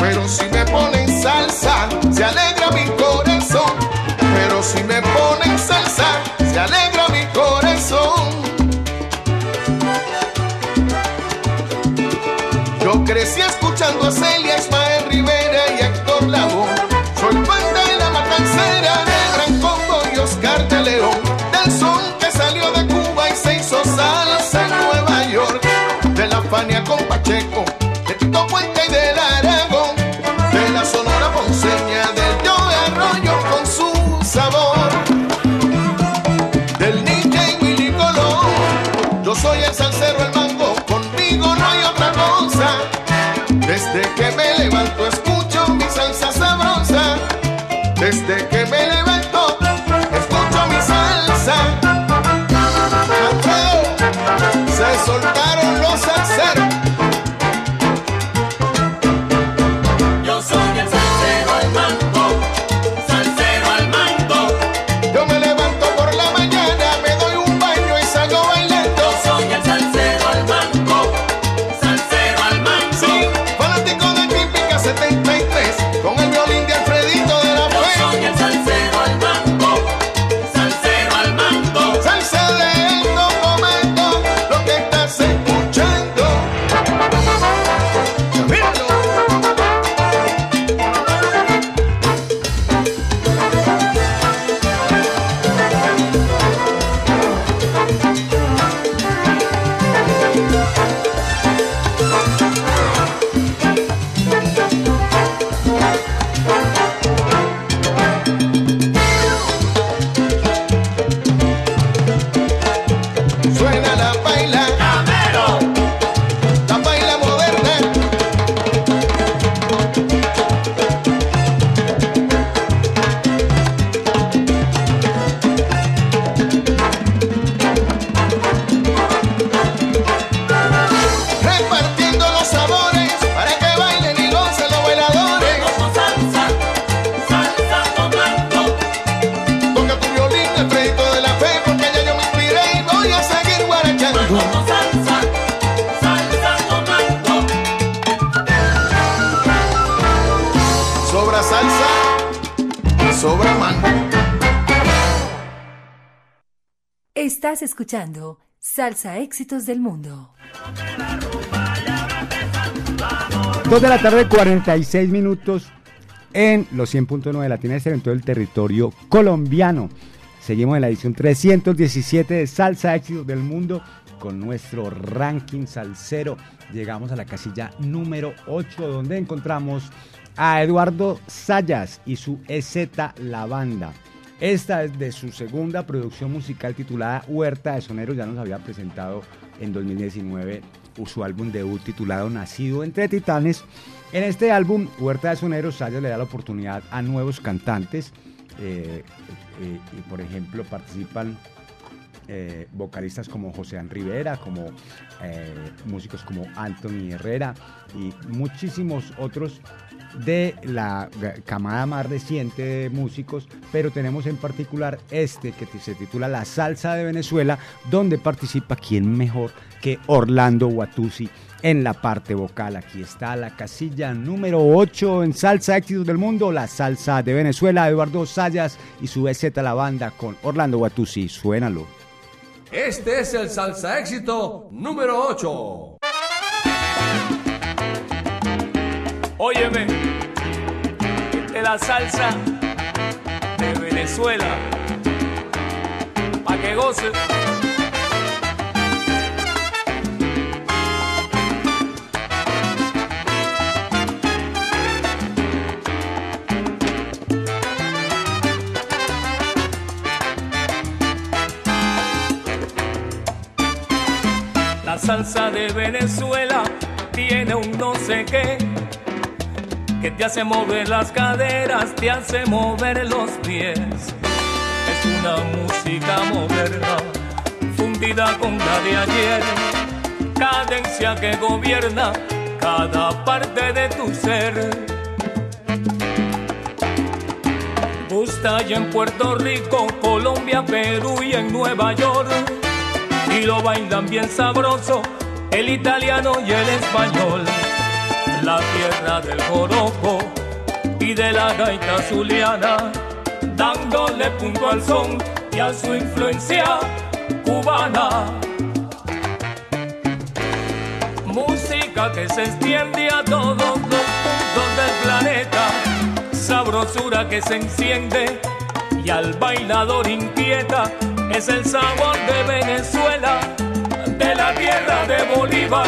Pero 0.00 0.28
si 0.28 0.44
me 0.46 0.64
ponen 0.66 1.22
salsa, 1.22 1.88
se 2.12 2.24
alegra 2.24 2.70
mi 2.70 2.84
corazón. 2.96 3.72
Pero 4.34 4.62
si 4.62 4.82
me 4.84 5.00
ponen 5.02 5.58
salsa, 5.58 6.22
se 6.38 6.58
alegra 6.58 7.08
mi 7.08 7.24
corazón. 7.32 8.46
Yo 12.82 13.04
crecí 13.04 13.40
escuchando 13.40 14.06
a 14.06 14.12
Celia, 14.12 14.58
Ismael 14.58 15.04
Rivera 15.10 15.62
y 15.76 15.84
Héctor 15.84 16.22
Lavoe. 16.28 16.68
Soy 17.20 17.34
fan 17.44 17.64
de 17.74 17.96
la 17.98 18.10
matancera 18.10 19.04
de 19.04 19.18
Gran 19.34 19.60
Combo 19.60 20.02
y 20.14 20.18
Oscar 20.18 20.68
de 20.68 20.82
León. 20.82 21.18
Del 21.52 21.72
son 21.72 22.00
que 22.20 22.30
salió 22.30 22.70
de 22.72 22.86
Cuba 22.86 23.28
y 23.30 23.34
se 23.34 23.56
hizo 23.56 23.82
salsa 23.84 24.62
en 24.62 24.70
Nueva 24.70 25.24
York. 25.24 25.62
De 26.14 26.26
la 26.28 26.40
Fania 26.42 26.84
con 26.84 26.98
Pacheco, 27.08 27.64
de 28.06 28.14
Tito 28.14 28.46
Puente 28.46 28.80
y 28.86 28.92
del 28.92 29.18
Aragón. 29.18 29.25
Salsa 158.96 159.18
Éxitos 159.18 159.66
del 159.66 159.78
Mundo. 159.78 160.32
Dos 163.68 163.82
de 163.82 163.88
la 163.90 164.00
tarde, 164.00 164.26
46 164.26 165.10
minutos. 165.10 165.70
en 166.32 166.66
los 166.72 166.94
100.9 166.94 167.42
de 167.42 167.48
Latina 167.48 167.76
Estéreo 167.76 167.96
en 167.96 168.02
todo 168.02 168.14
el 168.14 168.24
territorio 168.24 168.94
colombiano. 169.10 169.90
Seguimos 170.40 170.76
en 170.76 170.80
la 170.80 170.88
edición 170.88 171.12
317 171.12 172.34
de 172.34 172.46
Salsa 172.46 172.94
Éxitos 172.94 173.26
del 173.26 173.40
Mundo 173.40 173.82
con 174.18 174.40
nuestro 174.40 174.88
ranking 174.88 175.66
salsero. 175.66 176.38
Llegamos 176.72 177.12
a 177.12 177.16
la 177.16 177.26
casilla 177.26 177.72
número 177.78 178.32
8 178.46 178.88
donde 178.88 179.18
encontramos 179.18 179.90
a 180.38 180.62
Eduardo 180.62 181.20
Sayas 181.26 182.00
y 182.06 182.16
su 182.16 182.38
EZ 182.48 182.88
La 183.18 183.44
Banda. 183.44 183.92
Esta 184.40 184.84
es 184.84 184.98
de 184.98 185.12
su 185.12 185.32
segunda 185.32 185.86
producción 185.86 186.30
musical 186.30 186.74
titulada 186.74 187.24
Huerta 187.26 187.74
de 187.74 187.80
Soneros. 187.80 188.16
Ya 188.16 188.26
nos 188.26 188.38
había 188.38 188.58
presentado 188.58 189.22
en 189.60 189.72
2019 189.72 190.60
su 191.06 191.24
álbum 191.24 191.50
debut 191.50 191.82
titulado 191.82 192.28
Nacido 192.28 192.84
entre 192.84 193.08
Titanes. 193.08 193.64
En 194.12 194.24
este 194.24 194.52
álbum, 194.52 194.88
Huerta 194.98 195.30
de 195.30 195.36
Soneros, 195.36 195.76
Sayas 195.76 196.02
le 196.02 196.10
da 196.10 196.18
la 196.18 196.24
oportunidad 196.24 196.82
a 196.90 197.00
nuevos 197.02 197.40
cantantes. 197.40 198.12
eh, 198.60 199.02
eh, 199.60 199.80
y 199.96 200.00
por 200.10 200.20
ejemplo, 200.20 200.64
participan 200.64 201.38
eh, 202.28 202.66
vocalistas 202.72 203.28
como 203.28 203.52
José 203.52 203.78
An 203.78 203.90
Rivera, 203.90 204.36
como 204.36 204.66
eh, 205.22 205.54
músicos 205.84 206.22
como 206.22 206.46
Anthony 206.56 207.12
Herrera 207.12 207.54
y 207.94 208.12
muchísimos 208.28 209.12
otros 209.18 209.60
de 210.24 210.54
la 210.62 211.08
camada 211.44 211.84
más 211.86 212.06
reciente 212.06 212.62
de 212.62 212.90
músicos, 212.90 213.48
pero 213.70 213.90
tenemos 213.90 214.26
en 214.26 214.36
particular 214.36 214.98
este 215.10 215.52
que 215.52 215.66
se 215.78 215.94
titula 215.94 216.28
La 216.28 216.44
Salsa 216.44 216.94
de 216.94 217.04
Venezuela, 217.04 217.58
donde 217.90 218.18
participa 218.18 218.76
quién 218.76 219.16
mejor 219.16 219.50
que 219.80 219.98
Orlando 220.06 220.68
Watusi 220.68 221.28
en 221.62 221.84
la 221.84 221.94
parte 221.94 222.34
vocal. 222.34 222.76
Aquí 222.76 223.02
está 223.02 223.36
la 223.36 223.56
casilla 223.56 224.14
número 224.14 224.64
8 224.64 225.24
en 225.24 225.32
Salsa 225.32 225.76
Éxitos 225.76 226.06
del 226.06 226.18
Mundo, 226.18 226.52
la 226.52 226.66
salsa 226.66 227.22
de 227.22 227.34
Venezuela, 227.34 227.88
Eduardo 227.88 228.26
Sayas 228.26 228.78
y 229.00 229.06
su 229.06 229.22
BZ 229.22 229.56
La 229.56 229.74
Banda 229.74 230.10
con 230.10 230.36
Orlando 230.42 230.78
Watusi. 230.78 231.28
Suénalo. 231.28 232.05
Este 232.72 233.20
es 233.20 233.32
el 233.32 233.48
salsa 233.48 234.00
éxito 234.00 234.68
número 234.72 235.28
8. 235.28 235.98
Óyeme, 239.38 239.86
de 241.52 241.62
la 241.62 241.78
salsa 241.78 242.30
de 243.58 243.72
Venezuela, 243.78 244.56
pa' 246.44 246.56
que 246.58 246.74
goce. 246.74 247.12
Salsa 265.06 265.52
de 265.52 265.68
Venezuela 265.68 266.64
tiene 267.12 267.54
un 267.54 267.70
no 267.78 267.94
sé 267.94 268.24
qué 268.24 268.58
que 270.02 270.10
te 270.10 270.24
hace 270.24 270.42
mover 270.42 270.88
las 270.88 271.12
caderas, 271.12 271.94
te 271.94 272.10
hace 272.10 272.44
mover 272.46 273.08
los 273.08 273.30
pies. 273.46 273.78
Es 273.78 275.06
una 275.20 275.36
música 275.56 276.24
moderna, 276.34 276.96
fundida 277.76 278.36
con 278.38 278.58
la 278.58 278.80
de 278.80 278.96
ayer, 278.96 279.42
cadencia 280.36 281.14
que 281.14 281.36
gobierna 281.36 282.12
cada 282.58 283.24
parte 283.24 283.72
de 283.72 283.88
tu 283.90 284.12
ser. 284.12 284.70
Gusta 288.10 288.60
ya 288.62 288.78
en 288.78 288.90
Puerto 288.90 289.36
Rico, 289.36 289.86
Colombia, 290.00 290.64
Perú 290.64 291.22
y 291.22 291.32
en 291.34 291.52
Nueva 291.52 291.92
York. 291.92 292.65
Y 293.36 293.42
lo 293.42 293.62
bailan 293.62 294.06
bien 294.06 294.28
sabroso 294.28 295.02
el 295.50 295.68
italiano 295.68 296.32
y 296.46 296.50
el 296.50 296.68
español 296.68 297.44
la 298.46 298.60
tierra 298.60 299.20
del 299.20 299.42
joropo 299.42 300.18
y 301.00 301.14
de 301.14 301.32
la 301.32 301.52
gaita 301.54 302.00
zuliana, 302.02 302.76
dándole 303.56 304.30
punto 304.38 304.70
al 304.70 304.80
son 304.80 305.18
y 305.52 305.58
a 305.58 305.74
su 305.74 305.94
influencia 305.96 306.78
cubana. 307.44 308.26
Música 311.26 312.12
que 312.12 312.28
se 312.28 312.44
extiende 312.44 313.08
a 313.08 313.24
todos 313.24 313.56
los 313.58 313.78
puntos 313.78 314.68
del 314.78 314.94
planeta, 315.02 315.68
sabrosura 316.32 317.28
que 317.28 317.42
se 317.42 317.56
enciende 317.56 318.40
y 319.04 319.10
al 319.10 319.32
bailador 319.34 320.06
inquieta, 320.08 320.92
es 321.30 321.48
el 321.48 321.64
sabor 321.64 322.16
de 322.26 322.42
Venezuela, 322.44 323.40
de 324.18 324.34
la 324.34 324.54
tierra 324.54 325.06
de 325.06 325.34
Bolívar, 325.34 325.86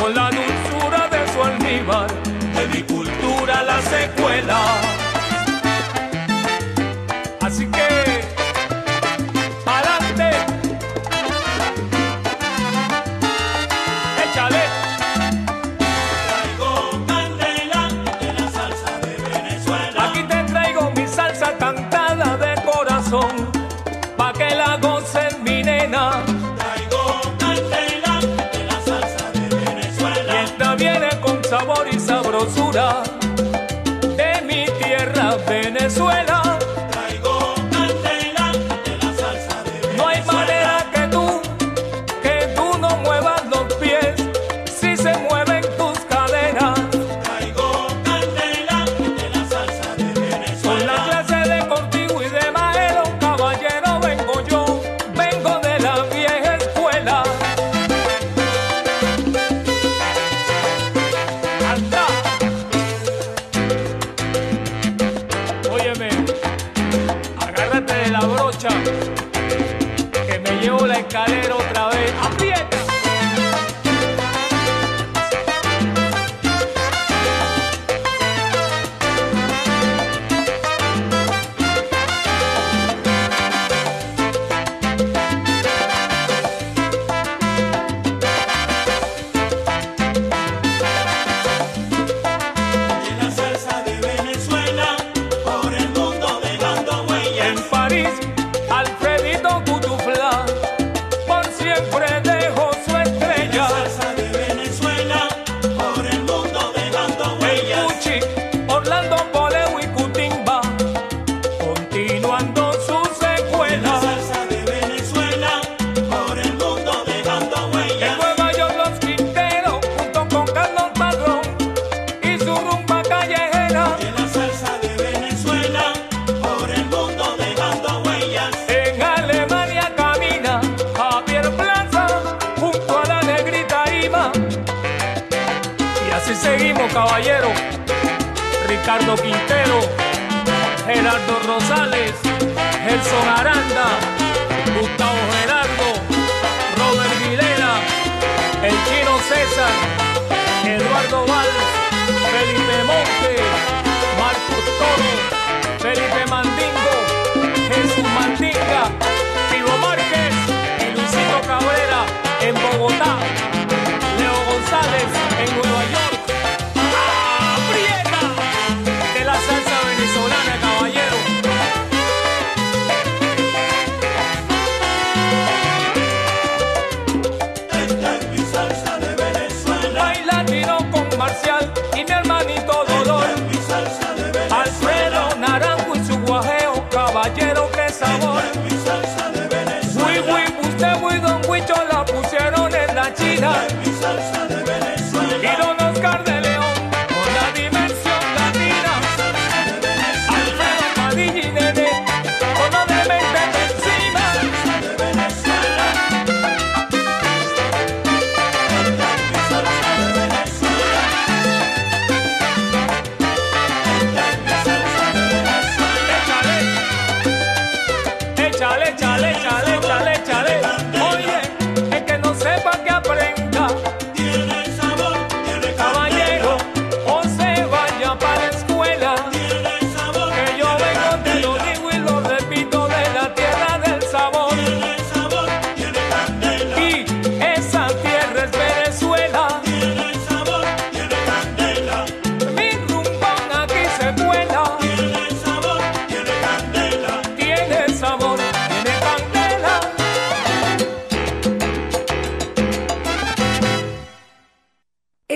con 0.00 0.14
la 0.14 0.30
dulzura 0.30 1.08
de 1.08 1.32
su 1.32 1.42
almíbar, 1.42 2.06
de 2.54 2.68
mi 2.68 2.82
cultura 2.82 3.62
la 3.62 3.80
secuela. 3.82 4.65
Y 32.46 33.15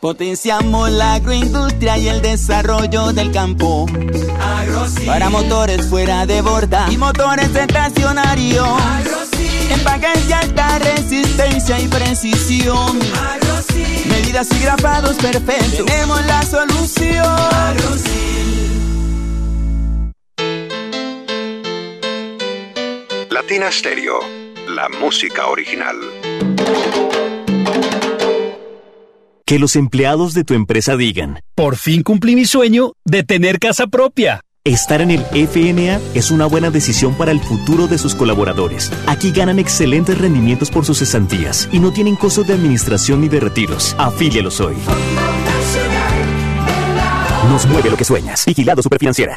Potenciamos 0.00 0.90
la 0.90 1.14
agroindustria 1.14 1.98
y 1.98 2.08
el 2.08 2.22
desarrollo 2.22 3.12
del 3.12 3.30
campo. 3.32 3.84
Para 5.04 5.28
motores 5.28 5.88
fuera 5.88 6.24
de 6.24 6.40
borda 6.40 6.86
y 6.90 6.96
motores 6.96 7.54
estacionarios. 7.54 8.66
Empaques 9.70 10.26
de 10.26 10.32
alta 10.34 10.78
resistencia 10.78 11.78
y 11.78 11.88
precisión. 11.88 12.98
Medidas 14.06 14.48
y 14.52 14.60
grafados 14.60 15.16
perfectos. 15.16 15.84
Tenemos 15.84 16.24
la 16.24 16.42
solución. 16.44 17.36
Latina 23.28 23.70
Stereo. 23.70 24.20
La 24.66 24.88
música 24.88 25.46
original. 25.48 25.96
Que 29.50 29.58
los 29.58 29.74
empleados 29.74 30.32
de 30.32 30.44
tu 30.44 30.54
empresa 30.54 30.96
digan, 30.96 31.40
por 31.56 31.74
fin 31.74 32.04
cumplí 32.04 32.36
mi 32.36 32.44
sueño 32.44 32.92
de 33.04 33.24
tener 33.24 33.58
casa 33.58 33.88
propia. 33.88 34.42
Estar 34.62 35.00
en 35.00 35.10
el 35.10 35.24
FNA 35.24 35.98
es 36.14 36.30
una 36.30 36.46
buena 36.46 36.70
decisión 36.70 37.16
para 37.16 37.32
el 37.32 37.40
futuro 37.40 37.88
de 37.88 37.98
sus 37.98 38.14
colaboradores. 38.14 38.92
Aquí 39.08 39.32
ganan 39.32 39.58
excelentes 39.58 40.16
rendimientos 40.18 40.70
por 40.70 40.84
sus 40.84 41.00
cesantías 41.00 41.68
y 41.72 41.80
no 41.80 41.92
tienen 41.92 42.14
costos 42.14 42.46
de 42.46 42.54
administración 42.54 43.22
ni 43.22 43.28
de 43.28 43.40
retiros. 43.40 43.96
Afílialos 43.98 44.60
hoy. 44.60 44.76
Nos 47.50 47.66
mueve 47.66 47.90
lo 47.90 47.96
que 47.96 48.04
sueñas. 48.04 48.46
Vigilado 48.46 48.84
Superfinanciera. 48.84 49.36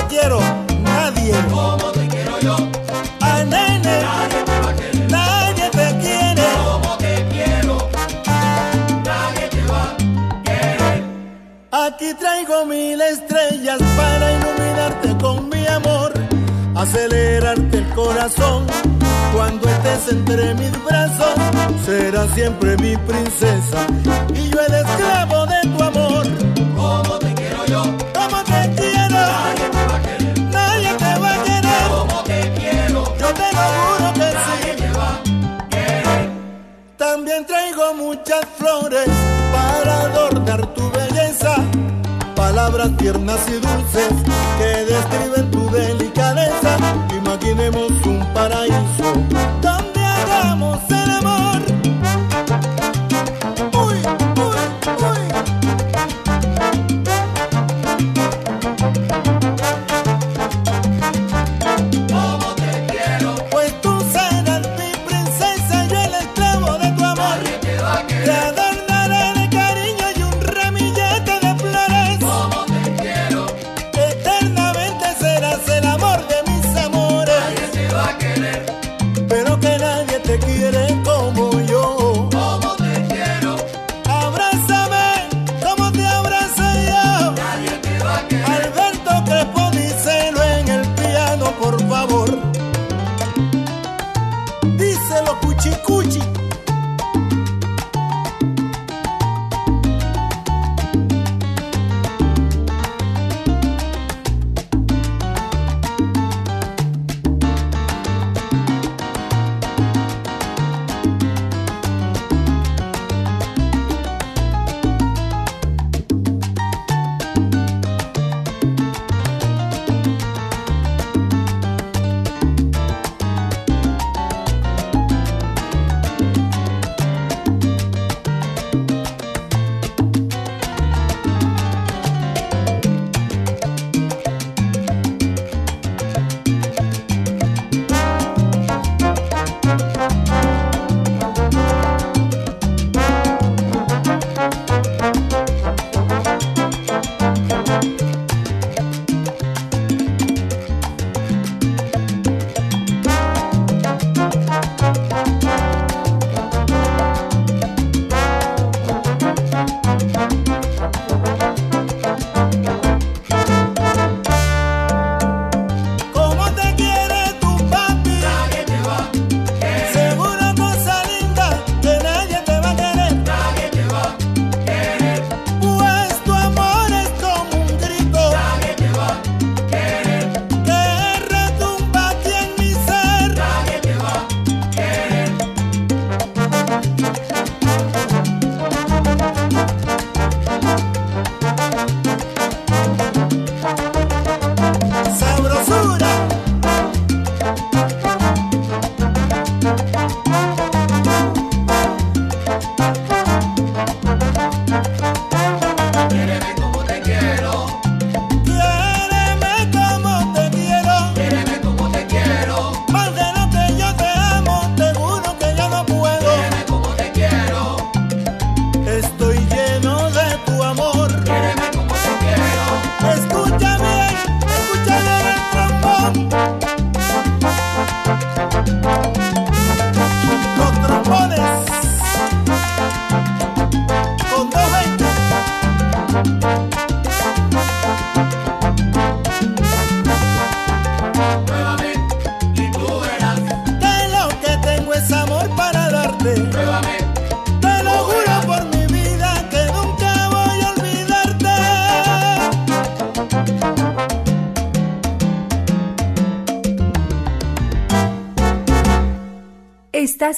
Te 0.05 0.17
quiero, 0.17 0.41
nadie. 0.83 1.35
Como 1.51 1.91
te 1.93 2.09
quiero 2.09 2.41
yo. 2.41 2.57
A 3.21 3.45
nene. 3.45 4.03
Nadie 4.03 4.43
te 4.45 4.61
va 4.61 4.71
a 4.71 4.77
querer. 4.77 5.11
Nadie 5.11 5.71
te 5.71 5.99
quiere. 6.03 6.47
Como 6.65 6.97
te 6.99 7.27
quiero. 7.31 7.89
Nadie 9.05 9.49
te 9.49 9.63
va 9.71 9.83
a 9.83 10.43
querer. 10.43 11.05
Aquí 11.73 12.15
traigo 12.15 12.67
mil 12.67 13.01
estrellas 13.01 13.81
para 13.97 14.33
iluminarte 14.33 15.17
con 15.21 15.49
mi 15.49 15.67
amor. 15.67 16.13
Acelerarte 16.75 17.79
el 17.79 17.89
corazón. 17.91 18.67
Cuando 19.35 19.69
estés 19.69 20.13
entre 20.13 20.55
mis 20.55 20.73
brazos, 20.85 21.35
serás 21.85 22.31
siempre 22.35 22.77
mi 22.77 22.97
princesa. 22.97 23.87
Y 24.35 24.51
yo 24.51 24.61
el 24.61 24.75
esclavo 24.75 25.47
de 25.47 25.61
tu 25.77 25.83
amor. 25.83 26.04
También 37.35 37.47
traigo 37.49 37.95
muchas 37.95 38.47
flores 38.57 39.09
para 39.53 40.03
adornar 40.03 40.73
tu 40.73 40.89
belleza. 40.93 41.57
Palabras 42.37 42.97
tiernas 42.97 43.41
y 43.49 43.55
dulces 43.55 44.13
que 44.57 44.85
describen 44.85 45.51
tu 45.51 45.69
delicadeza. 45.69 46.77
Imaginemos 47.13 47.94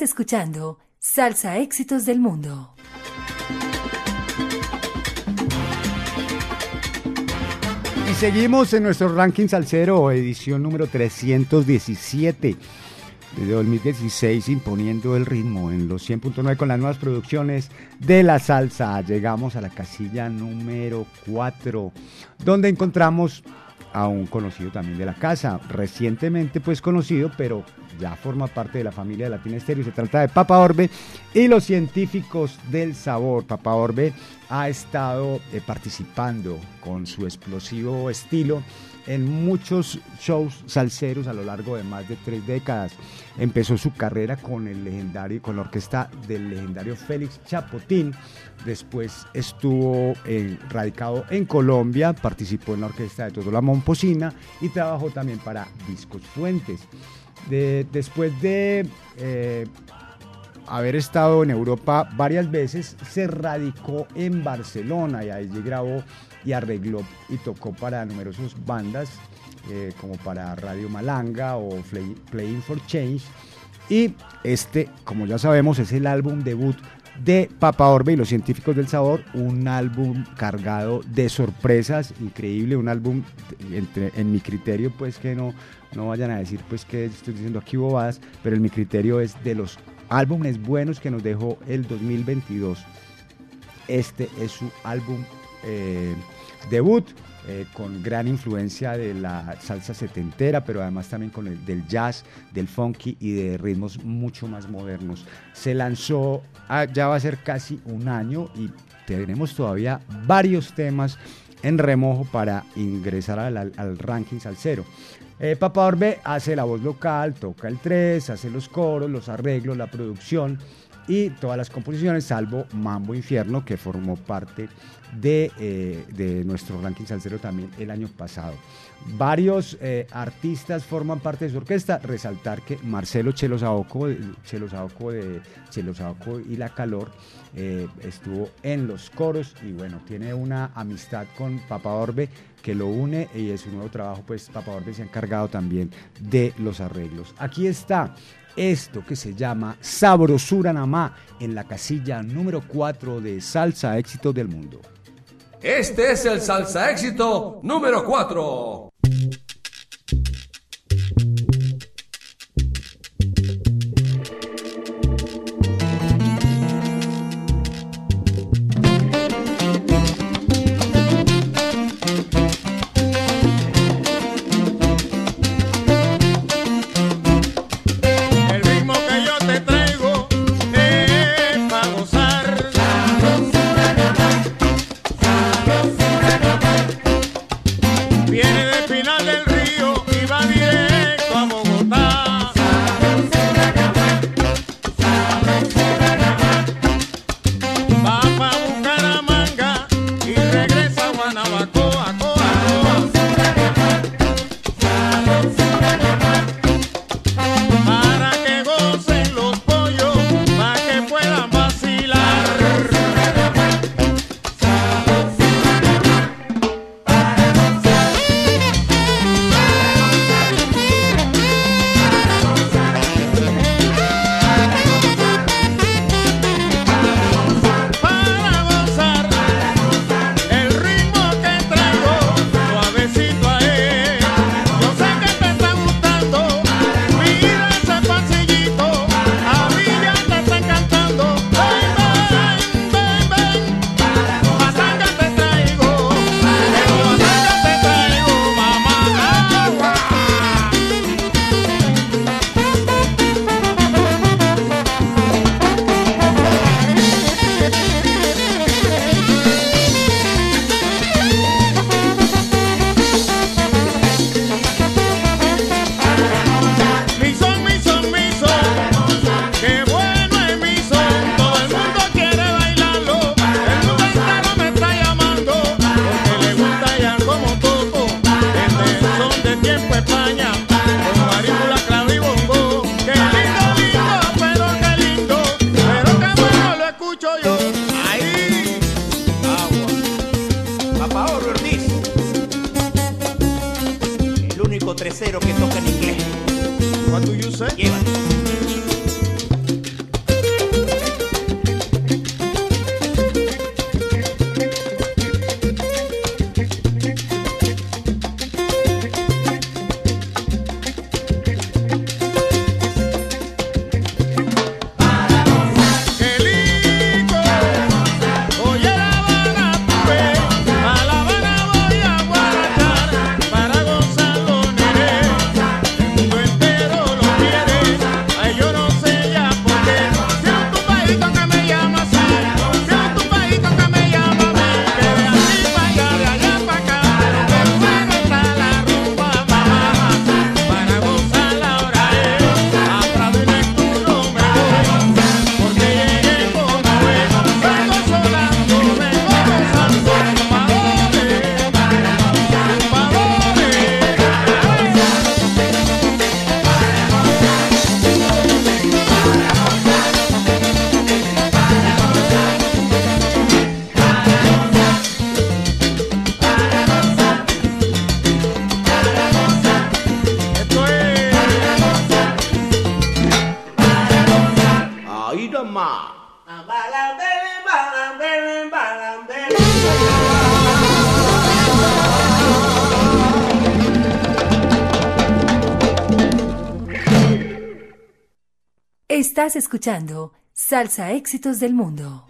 escuchando 0.06 0.78
Salsa 1.00 1.58
Éxitos 1.58 2.06
del 2.06 2.20
Mundo. 2.20 2.74
seguimos 8.14 8.72
en 8.72 8.84
nuestro 8.84 9.14
ranking 9.14 9.46
salsero, 9.46 10.10
edición 10.10 10.62
número 10.62 10.86
317 10.86 12.56
desde 13.36 13.52
2016 13.52 14.48
imponiendo 14.48 15.16
el 15.16 15.26
ritmo 15.26 15.70
en 15.70 15.86
los 15.88 16.08
100.9 16.08 16.56
con 16.56 16.68
las 16.68 16.78
nuevas 16.78 16.96
producciones 16.96 17.70
de 17.98 18.22
la 18.22 18.38
salsa. 18.38 18.98
Llegamos 19.02 19.56
a 19.56 19.60
la 19.60 19.68
casilla 19.68 20.30
número 20.30 21.04
4, 21.26 21.92
donde 22.42 22.70
encontramos 22.70 23.42
a 23.92 24.08
un 24.08 24.26
conocido 24.26 24.70
también 24.70 24.98
de 24.98 25.06
la 25.06 25.14
casa, 25.14 25.58
recientemente 25.68 26.60
pues 26.60 26.80
conocido, 26.80 27.30
pero 27.36 27.64
ya 27.98 28.16
forma 28.16 28.46
parte 28.46 28.78
de 28.78 28.84
la 28.84 28.92
familia 28.92 29.26
de 29.26 29.30
Latina 29.30 29.56
Estéreo. 29.56 29.84
Se 29.84 29.92
trata 29.92 30.20
de 30.20 30.28
Papa 30.28 30.58
Orbe 30.58 30.90
y 31.34 31.48
los 31.48 31.64
científicos 31.64 32.58
del 32.70 32.94
sabor. 32.94 33.44
Papa 33.44 33.74
Orbe 33.74 34.12
ha 34.48 34.68
estado 34.68 35.40
eh, 35.52 35.60
participando 35.64 36.58
con 36.80 37.06
su 37.06 37.24
explosivo 37.24 38.10
estilo 38.10 38.62
en 39.06 39.44
muchos 39.44 40.00
shows 40.20 40.64
salseros 40.66 41.26
a 41.26 41.32
lo 41.32 41.44
largo 41.44 41.76
de 41.76 41.84
más 41.84 42.08
de 42.08 42.16
tres 42.16 42.46
décadas. 42.46 42.92
Empezó 43.38 43.78
su 43.78 43.92
carrera 43.92 44.36
con 44.36 44.66
el 44.68 44.84
legendario, 44.84 45.40
con 45.40 45.56
la 45.56 45.62
orquesta 45.62 46.10
del 46.26 46.50
legendario 46.50 46.96
Félix 46.96 47.40
Chapotín. 47.44 48.12
Después 48.64 49.26
estuvo 49.34 50.14
eh, 50.24 50.58
radicado 50.70 51.24
en 51.30 51.44
Colombia, 51.44 52.12
participó 52.12 52.74
en 52.74 52.80
la 52.80 52.86
orquesta 52.86 53.26
de 53.26 53.32
Todo 53.32 53.50
la 53.50 53.60
Momposina 53.60 54.32
y 54.60 54.68
trabajó 54.68 55.10
también 55.10 55.38
para 55.38 55.68
Discos 55.88 56.22
Fuentes. 56.22 56.80
De- 57.50 57.86
después 57.92 58.32
de 58.42 58.86
eh, 59.18 59.66
haber 60.66 60.96
estado 60.96 61.42
en 61.42 61.50
Europa 61.50 62.08
varias 62.16 62.50
veces, 62.50 62.96
se 63.10 63.26
radicó 63.26 64.06
en 64.14 64.42
Barcelona 64.42 65.24
y 65.24 65.30
allí 65.30 65.62
grabó 65.64 66.02
y 66.44 66.52
arregló 66.52 67.02
y 67.28 67.36
tocó 67.38 67.72
para 67.72 68.04
numerosas 68.04 68.54
bandas 68.66 69.08
eh, 69.70 69.92
como 70.00 70.14
para 70.18 70.54
Radio 70.56 70.88
Malanga 70.88 71.56
o 71.56 71.70
Play- 71.90 72.16
Playing 72.30 72.62
for 72.62 72.84
Change. 72.86 73.22
Y 73.88 74.14
este, 74.42 74.88
como 75.04 75.26
ya 75.26 75.38
sabemos, 75.38 75.78
es 75.78 75.92
el 75.92 76.06
álbum 76.08 76.42
debut 76.42 76.76
de 77.24 77.48
Papa 77.58 77.88
Orbe 77.88 78.12
y 78.12 78.16
los 78.16 78.28
científicos 78.28 78.76
del 78.76 78.88
sabor, 78.88 79.22
un 79.32 79.68
álbum 79.68 80.24
cargado 80.36 81.00
de 81.06 81.28
sorpresas, 81.28 82.12
increíble, 82.20 82.76
un 82.76 82.88
álbum 82.88 83.22
entre, 83.72 84.12
en 84.16 84.32
mi 84.32 84.40
criterio, 84.40 84.92
pues 84.98 85.16
que 85.18 85.34
no, 85.34 85.54
no 85.96 86.08
vayan 86.08 86.30
a 86.30 86.38
decir 86.38 86.60
pues 86.68 86.84
que 86.84 87.06
estoy 87.06 87.34
diciendo 87.34 87.58
aquí 87.58 87.76
bobadas, 87.76 88.20
pero 88.42 88.54
en 88.56 88.62
mi 88.62 88.70
criterio 88.70 89.20
es 89.20 89.42
de 89.42 89.54
los 89.54 89.78
álbumes 90.08 90.60
buenos 90.62 91.00
que 91.00 91.10
nos 91.10 91.22
dejó 91.22 91.58
el 91.66 91.86
2022. 91.88 92.84
Este 93.88 94.28
es 94.40 94.52
su 94.52 94.70
álbum 94.84 95.24
eh, 95.64 96.14
debut. 96.70 97.04
eh, 97.48 97.64
con 97.74 98.02
gran 98.02 98.26
influencia 98.26 98.96
de 98.98 99.14
la 99.14 99.56
salsa 99.60 99.94
setentera, 99.94 100.64
pero 100.64 100.82
además 100.82 101.06
también 101.08 101.30
con 101.30 101.46
el 101.46 101.64
del 101.64 101.86
jazz, 101.86 102.24
del 102.52 102.66
funky 102.66 103.16
y 103.20 103.34
de 103.34 103.56
ritmos 103.56 104.02
mucho 104.02 104.48
más 104.48 104.68
modernos. 104.68 105.24
Se 105.52 105.72
lanzó, 105.72 106.42
ah, 106.68 106.86
ya 106.86 107.06
va 107.06 107.14
a 107.14 107.20
ser 107.20 107.38
casi 107.44 107.80
un 107.84 108.08
año 108.08 108.48
y 108.56 108.68
tenemos 109.06 109.54
todavía 109.54 110.00
varios 110.26 110.72
temas 110.74 111.18
en 111.62 111.78
remojo 111.78 112.24
para 112.32 112.64
ingresar 112.74 113.38
al, 113.38 113.56
al- 113.56 113.72
al 113.76 113.96
ranking 113.96 114.40
salsero. 114.40 114.84
Eh, 115.38 115.54
Papa 115.56 115.84
Orbe 115.84 116.18
hace 116.24 116.56
la 116.56 116.64
voz 116.64 116.80
local, 116.82 117.34
toca 117.34 117.68
el 117.68 117.78
3, 117.78 118.30
hace 118.30 118.50
los 118.50 118.68
coros, 118.68 119.10
los 119.10 119.28
arreglos, 119.28 119.76
la 119.76 119.86
producción 119.90 120.58
y 121.08 121.30
todas 121.30 121.56
las 121.58 121.70
composiciones, 121.70 122.24
salvo 122.24 122.64
Mambo 122.72 123.14
Infierno, 123.14 123.64
que 123.64 123.76
formó 123.76 124.16
parte 124.16 124.68
de, 125.20 125.52
eh, 125.58 126.04
de 126.12 126.42
nuestro 126.44 126.80
ranking 126.80 127.04
salsero 127.04 127.38
también 127.38 127.70
el 127.78 127.90
año 127.90 128.08
pasado. 128.08 128.54
Varios 129.16 129.76
eh, 129.80 130.06
artistas 130.10 130.84
forman 130.84 131.20
parte 131.20 131.44
de 131.44 131.52
su 131.52 131.58
orquesta, 131.58 131.98
resaltar 131.98 132.62
que 132.62 132.78
Marcelo 132.82 133.30
Chelo 133.32 133.58
Saoco, 133.58 134.08
de- 134.08 134.18
Chelo 134.44 134.68
Saoco 134.68 135.12
de 135.12 135.42
y 136.48 136.56
La 136.56 136.70
Calor 136.70 137.12
eh, 137.54 137.86
estuvo 138.02 138.50
en 138.62 138.86
los 138.88 139.10
coros 139.10 139.54
y 139.62 139.72
bueno, 139.72 140.00
tiene 140.06 140.34
una 140.34 140.72
amistad 140.74 141.26
con 141.38 141.60
Papa 141.68 141.90
Orbe 141.90 142.28
que 142.66 142.74
lo 142.74 142.88
une 142.88 143.28
y 143.32 143.52
en 143.52 143.58
su 143.58 143.70
nuevo 143.70 143.88
trabajo 143.88 144.24
pues 144.26 144.50
Papa 144.52 144.72
Orbe 144.72 144.92
se 144.92 145.02
ha 145.02 145.04
encargado 145.04 145.46
también 145.46 145.88
de 146.18 146.52
los 146.58 146.80
arreglos. 146.80 147.32
Aquí 147.38 147.68
está 147.68 148.12
esto 148.56 149.06
que 149.06 149.14
se 149.14 149.34
llama 149.34 149.76
Sabrosura 149.80 150.72
Namá 150.72 151.14
en 151.38 151.54
la 151.54 151.62
casilla 151.62 152.24
número 152.24 152.60
4 152.66 153.20
de 153.20 153.40
Salsa 153.40 153.96
Éxitos 153.96 154.34
del 154.34 154.48
Mundo. 154.48 154.80
Este 155.62 156.10
es 156.10 156.26
el 156.26 156.40
salsa 156.40 156.90
éxito 156.90 157.60
número 157.62 158.04
4. 158.04 158.90
Estás 389.36 389.54
escuchando 389.54 390.32
Salsa 390.54 391.12
Éxitos 391.12 391.60
del 391.60 391.74
Mundo. 391.74 392.26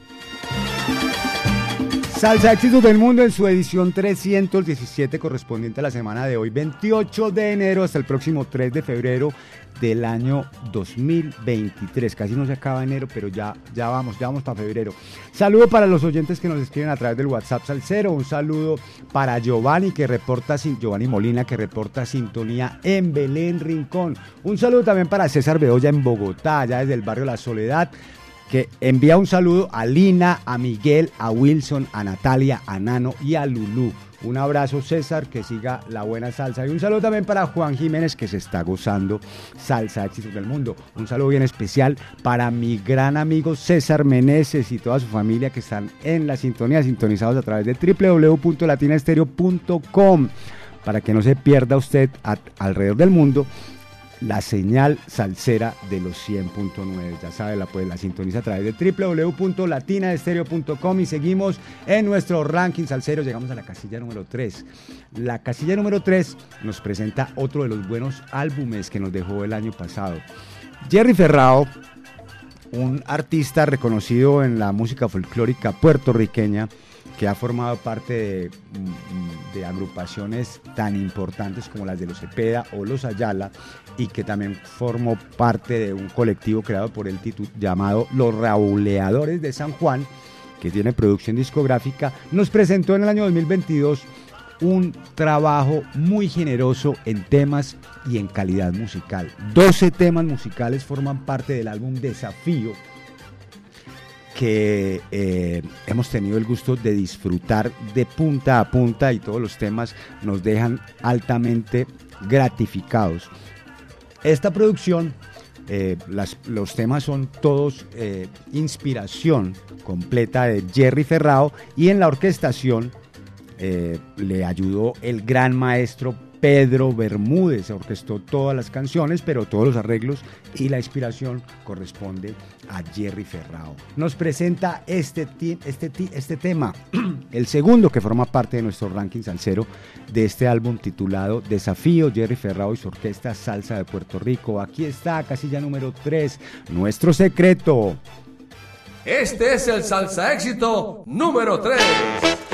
Salsa 2.16 2.50
Éxitos 2.50 2.82
del 2.82 2.96
Mundo 2.96 3.22
en 3.22 3.30
su 3.30 3.46
edición 3.46 3.92
317 3.92 5.18
correspondiente 5.18 5.80
a 5.80 5.82
la 5.82 5.90
semana 5.90 6.24
de 6.24 6.38
hoy, 6.38 6.48
28 6.48 7.30
de 7.30 7.52
enero 7.52 7.82
hasta 7.82 7.98
el 7.98 8.06
próximo 8.06 8.46
3 8.46 8.72
de 8.72 8.80
febrero 8.80 9.34
del 9.82 10.02
año 10.02 10.46
2023. 10.72 12.16
Casi 12.16 12.32
no 12.32 12.46
se 12.46 12.54
acaba 12.54 12.82
enero, 12.82 13.06
pero 13.12 13.28
ya, 13.28 13.54
ya 13.74 13.90
vamos, 13.90 14.18
ya 14.18 14.28
vamos 14.28 14.42
para 14.42 14.62
febrero. 14.62 14.94
Saludo 15.30 15.68
para 15.68 15.86
los 15.86 16.04
oyentes 16.04 16.40
que 16.40 16.48
nos 16.48 16.58
escriben 16.58 16.88
a 16.88 16.96
través 16.96 17.18
del 17.18 17.26
WhatsApp 17.26 17.66
Salcero. 17.66 18.12
Un 18.12 18.24
saludo 18.24 18.76
para 19.12 19.38
Giovanni 19.38 19.92
que 19.92 20.06
reporta, 20.06 20.56
Giovanni 20.56 21.06
Molina 21.06 21.44
que 21.44 21.58
reporta 21.58 22.06
sintonía 22.06 22.80
en 22.82 23.12
Belén 23.12 23.60
Rincón. 23.60 24.16
Un 24.42 24.56
saludo 24.56 24.84
también 24.84 25.08
para 25.08 25.28
César 25.28 25.58
Bedoya 25.58 25.90
en 25.90 26.02
Bogotá, 26.02 26.60
allá 26.60 26.78
desde 26.78 26.94
el 26.94 27.02
barrio 27.02 27.26
La 27.26 27.36
Soledad 27.36 27.90
que 28.50 28.68
envía 28.80 29.16
un 29.16 29.26
saludo 29.26 29.68
a 29.72 29.86
Lina, 29.86 30.40
a 30.44 30.58
Miguel, 30.58 31.10
a 31.18 31.30
Wilson, 31.30 31.88
a 31.92 32.04
Natalia, 32.04 32.60
a 32.66 32.78
Nano 32.78 33.14
y 33.22 33.34
a 33.34 33.46
Lulú. 33.46 33.92
Un 34.22 34.36
abrazo 34.38 34.82
César, 34.82 35.26
que 35.26 35.42
siga 35.42 35.80
la 35.88 36.02
buena 36.02 36.30
salsa. 36.32 36.66
Y 36.66 36.70
un 36.70 36.80
saludo 36.80 37.02
también 37.02 37.24
para 37.24 37.46
Juan 37.46 37.76
Jiménez, 37.76 38.16
que 38.16 38.26
se 38.26 38.38
está 38.38 38.62
gozando 38.62 39.20
salsa 39.58 40.06
éxitos 40.06 40.34
del 40.34 40.46
mundo. 40.46 40.74
Un 40.96 41.06
saludo 41.06 41.28
bien 41.28 41.42
especial 41.42 41.96
para 42.22 42.50
mi 42.50 42.78
gran 42.78 43.16
amigo 43.16 43.54
César 43.54 44.04
Meneses 44.04 44.72
y 44.72 44.78
toda 44.78 44.98
su 45.00 45.06
familia 45.06 45.50
que 45.50 45.60
están 45.60 45.90
en 46.02 46.26
la 46.26 46.36
sintonía, 46.36 46.82
sintonizados 46.82 47.36
a 47.36 47.42
través 47.42 47.66
de 47.66 47.74
www.latinaestereo.com 47.74 50.28
para 50.84 51.00
que 51.00 51.12
no 51.12 51.20
se 51.20 51.36
pierda 51.36 51.76
usted 51.76 52.08
alrededor 52.58 52.96
del 52.96 53.10
mundo 53.10 53.44
la 54.20 54.40
señal 54.40 54.98
salsera 55.06 55.74
de 55.90 56.00
los 56.00 56.16
100.9. 56.28 57.20
Ya 57.22 57.30
sabe, 57.30 57.54
la, 57.56 57.66
pues, 57.66 57.86
la 57.86 57.96
sintoniza 57.96 58.40
a 58.40 58.42
través 58.42 58.64
de 58.64 58.72
www.latinaestereo.com 58.92 61.00
y 61.00 61.06
seguimos 61.06 61.60
en 61.86 62.06
nuestro 62.06 62.42
ranking 62.44 62.86
salsero. 62.86 63.22
Llegamos 63.22 63.50
a 63.50 63.54
la 63.54 63.62
casilla 63.62 64.00
número 64.00 64.24
3. 64.24 64.64
La 65.16 65.42
casilla 65.42 65.76
número 65.76 66.02
3 66.02 66.36
nos 66.64 66.80
presenta 66.80 67.30
otro 67.36 67.62
de 67.62 67.68
los 67.68 67.86
buenos 67.88 68.22
álbumes 68.32 68.90
que 68.90 68.98
nos 69.00 69.12
dejó 69.12 69.44
el 69.44 69.52
año 69.52 69.72
pasado. 69.72 70.16
Jerry 70.90 71.14
Ferrao, 71.14 71.66
un 72.72 73.02
artista 73.06 73.66
reconocido 73.66 74.42
en 74.44 74.58
la 74.58 74.72
música 74.72 75.08
folclórica 75.08 75.72
puertorriqueña, 75.72 76.68
que 77.18 77.28
ha 77.28 77.34
formado 77.34 77.76
parte 77.76 78.12
de, 78.12 78.48
mm, 78.48 79.54
de 79.54 79.64
agrupaciones 79.64 80.60
tan 80.74 80.96
importantes 80.96 81.68
como 81.68 81.86
las 81.86 81.98
de 81.98 82.06
los 82.06 82.20
Cepeda 82.20 82.64
o 82.72 82.84
los 82.84 83.04
Ayala 83.04 83.50
y 83.98 84.08
que 84.08 84.24
también 84.24 84.54
formó 84.54 85.18
parte 85.36 85.78
de 85.78 85.94
un 85.94 86.08
colectivo 86.08 86.62
creado 86.62 86.88
por 86.90 87.08
el 87.08 87.18
Titu 87.18 87.46
llamado 87.58 88.06
Los 88.14 88.34
Rauleadores 88.34 89.40
de 89.40 89.52
San 89.52 89.72
Juan, 89.72 90.06
que 90.60 90.70
tiene 90.70 90.92
producción 90.92 91.36
discográfica, 91.36 92.12
nos 92.32 92.50
presentó 92.50 92.94
en 92.94 93.02
el 93.02 93.08
año 93.08 93.24
2022 93.24 94.02
un 94.60 94.94
trabajo 95.14 95.82
muy 95.94 96.28
generoso 96.28 96.94
en 97.04 97.24
temas 97.24 97.76
y 98.08 98.18
en 98.18 98.26
calidad 98.26 98.72
musical. 98.72 99.30
12 99.54 99.90
temas 99.90 100.24
musicales 100.24 100.84
forman 100.84 101.24
parte 101.24 101.54
del 101.54 101.68
álbum 101.68 101.94
Desafío, 101.94 102.72
que 104.38 105.00
eh, 105.10 105.62
hemos 105.86 106.10
tenido 106.10 106.36
el 106.36 106.44
gusto 106.44 106.76
de 106.76 106.92
disfrutar 106.92 107.72
de 107.94 108.04
punta 108.04 108.60
a 108.60 108.70
punta 108.70 109.12
y 109.12 109.18
todos 109.18 109.40
los 109.40 109.56
temas 109.56 109.94
nos 110.22 110.42
dejan 110.42 110.78
altamente 111.02 111.86
gratificados. 112.28 113.30
Esta 114.22 114.52
producción, 114.52 115.14
eh, 115.68 115.96
los 116.46 116.74
temas 116.74 117.04
son 117.04 117.28
todos 117.40 117.86
eh, 117.94 118.28
inspiración 118.52 119.54
completa 119.82 120.44
de 120.44 120.62
Jerry 120.72 121.04
Ferrao 121.04 121.52
y 121.74 121.88
en 121.88 121.98
la 121.98 122.08
orquestación 122.08 122.92
le 123.58 124.44
ayudó 124.44 124.92
el 125.00 125.22
gran 125.22 125.56
maestro 125.56 126.14
Pedro 126.40 126.92
Bermúdez, 126.92 127.70
orquestó 127.70 128.20
todas 128.20 128.54
las 128.54 128.70
canciones, 128.70 129.22
pero 129.22 129.46
todos 129.46 129.68
los 129.68 129.76
arreglos 129.76 130.20
y 130.54 130.68
la 130.68 130.76
inspiración 130.76 131.42
corresponde 131.64 132.34
a 132.70 132.82
Jerry 132.82 133.24
Ferrao. 133.24 133.74
Nos 133.96 134.14
presenta 134.14 134.82
este, 134.86 135.26
este, 135.64 135.90
este 136.12 136.36
tema, 136.36 136.74
el 137.32 137.46
segundo 137.46 137.90
que 137.90 138.00
forma 138.00 138.24
parte 138.24 138.56
de 138.58 138.62
nuestro 138.62 138.88
ranking 138.88 139.22
salsero 139.22 139.66
de 140.12 140.24
este 140.24 140.48
álbum 140.48 140.78
titulado 140.78 141.40
Desafío, 141.40 142.12
Jerry 142.12 142.36
Ferrao 142.36 142.74
y 142.74 142.76
su 142.76 142.88
orquesta 142.88 143.34
Salsa 143.34 143.76
de 143.76 143.84
Puerto 143.84 144.18
Rico. 144.18 144.60
Aquí 144.60 144.84
está, 144.84 145.22
casilla 145.22 145.60
número 145.60 145.92
3, 146.04 146.40
nuestro 146.70 147.12
secreto. 147.12 147.96
Este 149.04 149.54
es 149.54 149.68
el 149.68 149.84
salsa 149.84 150.32
éxito 150.32 151.04
número 151.06 151.60
3. 151.60 152.45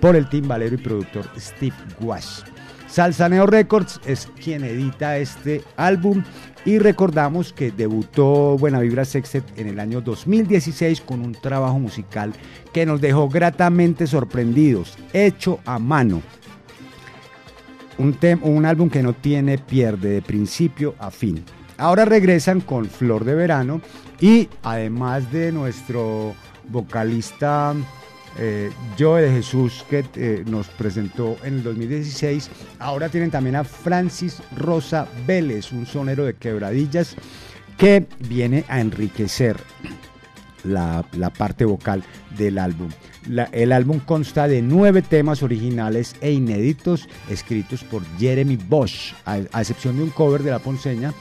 por 0.00 0.14
el 0.14 0.28
timbalero 0.28 0.76
y 0.76 0.78
productor 0.78 1.28
Steve 1.36 1.74
Wash. 2.00 2.42
Salsaneo 2.86 3.46
Records 3.46 4.00
es 4.06 4.28
quien 4.40 4.62
edita 4.62 5.18
este 5.18 5.64
álbum 5.76 6.22
y 6.64 6.78
recordamos 6.78 7.52
que 7.52 7.72
debutó 7.72 8.56
Buena 8.56 8.78
Vibra 8.78 9.04
Sextet 9.04 9.58
en 9.58 9.66
el 9.66 9.80
año 9.80 10.00
2016 10.00 11.00
con 11.00 11.20
un 11.20 11.32
trabajo 11.32 11.80
musical 11.80 12.32
que 12.72 12.86
nos 12.86 13.00
dejó 13.00 13.28
gratamente 13.28 14.06
sorprendidos, 14.06 14.96
hecho 15.12 15.58
a 15.64 15.80
mano. 15.80 16.22
Un, 17.98 18.16
un 18.42 18.66
álbum 18.66 18.90
que 18.90 19.02
no 19.02 19.12
tiene 19.12 19.58
pierde 19.58 20.10
de 20.10 20.22
principio 20.22 20.94
a 20.98 21.10
fin. 21.10 21.44
Ahora 21.76 22.04
regresan 22.04 22.60
con 22.60 22.86
Flor 22.86 23.24
de 23.24 23.34
Verano 23.34 23.80
y 24.20 24.48
además 24.62 25.30
de 25.32 25.52
nuestro 25.52 26.34
vocalista 26.68 27.74
eh, 28.38 28.70
Joe 28.98 29.22
de 29.22 29.30
Jesús 29.30 29.84
que 29.88 30.04
eh, 30.16 30.44
nos 30.46 30.68
presentó 30.68 31.36
en 31.44 31.54
el 31.54 31.62
2016. 31.62 32.50
Ahora 32.78 33.08
tienen 33.08 33.30
también 33.30 33.56
a 33.56 33.64
Francis 33.64 34.42
Rosa 34.56 35.06
Vélez, 35.26 35.72
un 35.72 35.86
sonero 35.86 36.24
de 36.24 36.34
quebradillas 36.34 37.16
que 37.78 38.06
viene 38.28 38.64
a 38.68 38.80
enriquecer 38.80 39.56
la, 40.64 41.04
la 41.12 41.30
parte 41.30 41.64
vocal 41.64 42.02
del 42.36 42.58
álbum. 42.58 42.88
El 43.52 43.72
álbum 43.72 44.00
consta 44.00 44.48
de 44.48 44.62
nueve 44.62 45.02
temas 45.02 45.42
originales 45.42 46.14
e 46.20 46.32
inéditos 46.32 47.08
escritos 47.30 47.82
por 47.84 48.02
Jeremy 48.18 48.56
Bosch, 48.56 49.14
a, 49.24 49.38
a 49.52 49.60
excepción 49.60 49.96
de 49.96 50.02
un 50.02 50.10
cover 50.10 50.42
de 50.42 50.50
La 50.50 50.58
Ponceña 50.58 51.12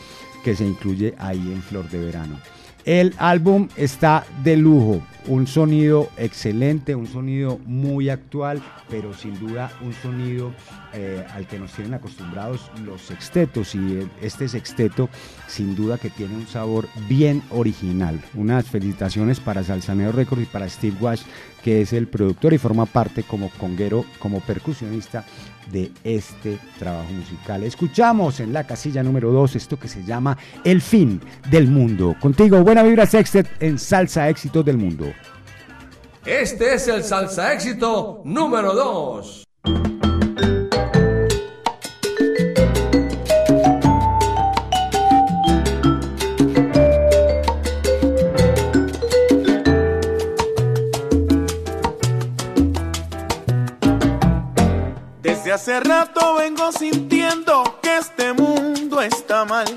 que 0.43 0.55
se 0.55 0.65
incluye 0.65 1.15
ahí 1.17 1.39
en 1.39 1.61
Flor 1.61 1.89
de 1.89 1.99
Verano. 1.99 2.38
El 2.85 3.13
álbum 3.17 3.69
está 3.77 4.25
de 4.43 4.57
lujo, 4.57 5.01
un 5.27 5.47
sonido 5.47 6.09
excelente, 6.17 6.95
un 6.95 7.07
sonido 7.07 7.57
muy 7.65 8.09
actual, 8.09 8.61
pero 8.89 9.13
sin 9.13 9.39
duda 9.39 9.71
un 9.81 9.93
sonido 9.93 10.53
eh, 10.94 11.26
al 11.34 11.48
que 11.48 11.60
nos 11.60 11.72
tienen 11.72 11.94
acostumbrados 11.94 12.72
los 12.84 13.02
sextetos 13.02 13.76
y 13.76 13.98
eh, 13.98 14.07
este 14.22 14.48
sexteto 14.48 15.10
sin 15.48 15.76
duda 15.76 15.98
que 15.98 16.10
tiene 16.10 16.36
un 16.36 16.48
sabor 16.48 16.88
bien 17.07 17.41
original. 17.49 18.22
Unas 18.36 18.65
felicitaciones 18.65 19.40
para 19.40 19.64
Salsaneo 19.64 20.11
Records 20.11 20.44
y 20.44 20.45
para 20.45 20.70
Steve 20.70 20.98
Wash, 20.99 21.22
que 21.64 21.82
es 21.82 21.94
el 21.94 22.07
productor 22.07 22.53
y 22.53 22.57
forma 22.57 22.86
parte 22.86 23.24
como 23.24 23.49
conguero, 23.52 24.06
como 24.20 24.40
percusionista 24.41 25.24
de 25.72 25.91
este 26.03 26.60
trabajo 26.78 27.11
musical. 27.11 27.64
Escuchamos 27.64 28.40
en 28.40 28.53
la 28.53 28.65
casilla 28.65 29.02
número 29.03 29.32
2 29.32 29.56
esto 29.56 29.80
que 29.80 29.88
se 29.88 30.03
llama 30.03 30.38
El 30.64 30.82
fin 30.82 31.22
del 31.49 31.68
mundo. 31.68 32.15
Contigo, 32.20 32.61
buena 32.64 32.84
vibra 32.84 33.06
sextet 33.06 33.48
en 33.60 33.80
Salsa 33.80 34.30
Éxitos 34.30 34.64
del 34.65 34.78
Mundo. 34.78 35.06
Este 36.26 36.76
es 36.76 36.88
el 36.88 37.03
salsa 37.03 37.52
éxito 37.52 38.22
número 38.24 38.74
2. 38.74 39.44
Hace 55.53 55.80
rato 55.81 56.34
vengo 56.39 56.71
sintiendo 56.71 57.77
que 57.80 57.97
este 57.97 58.34
mundo 58.34 58.99
está 59.03 59.45
mal 59.45 59.67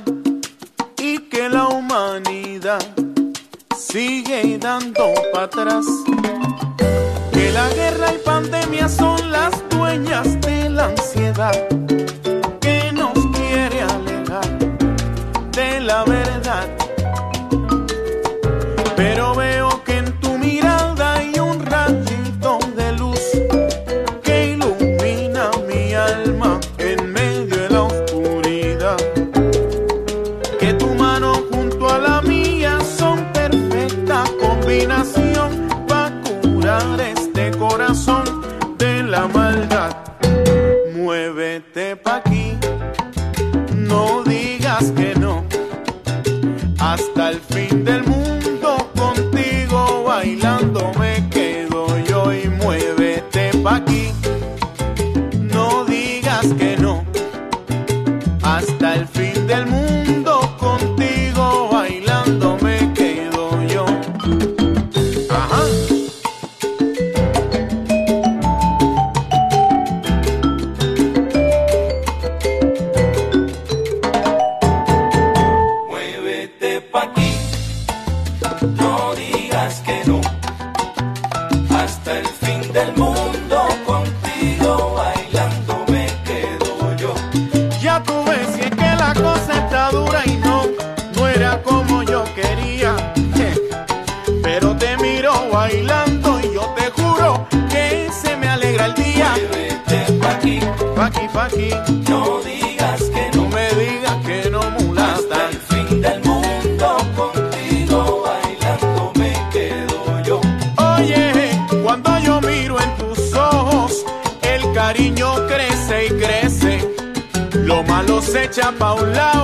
y 0.97 1.19
que 1.29 1.51
la 1.51 1.69
humanidad 1.69 2.79
sigue 3.77 4.57
dando 4.57 5.13
para 5.35 5.45
atrás. 5.45 5.85
Que 7.31 7.53
la 7.53 7.69
guerra 7.75 8.15
y 8.15 8.19
pandemia 8.25 8.89
son 8.89 9.31
las 9.31 9.53
dueñas 9.69 10.41
de 10.41 10.71
la 10.71 10.87
ansiedad 10.87 11.86
pa' 118.79 118.95
un 118.95 119.13
lado 119.13 119.36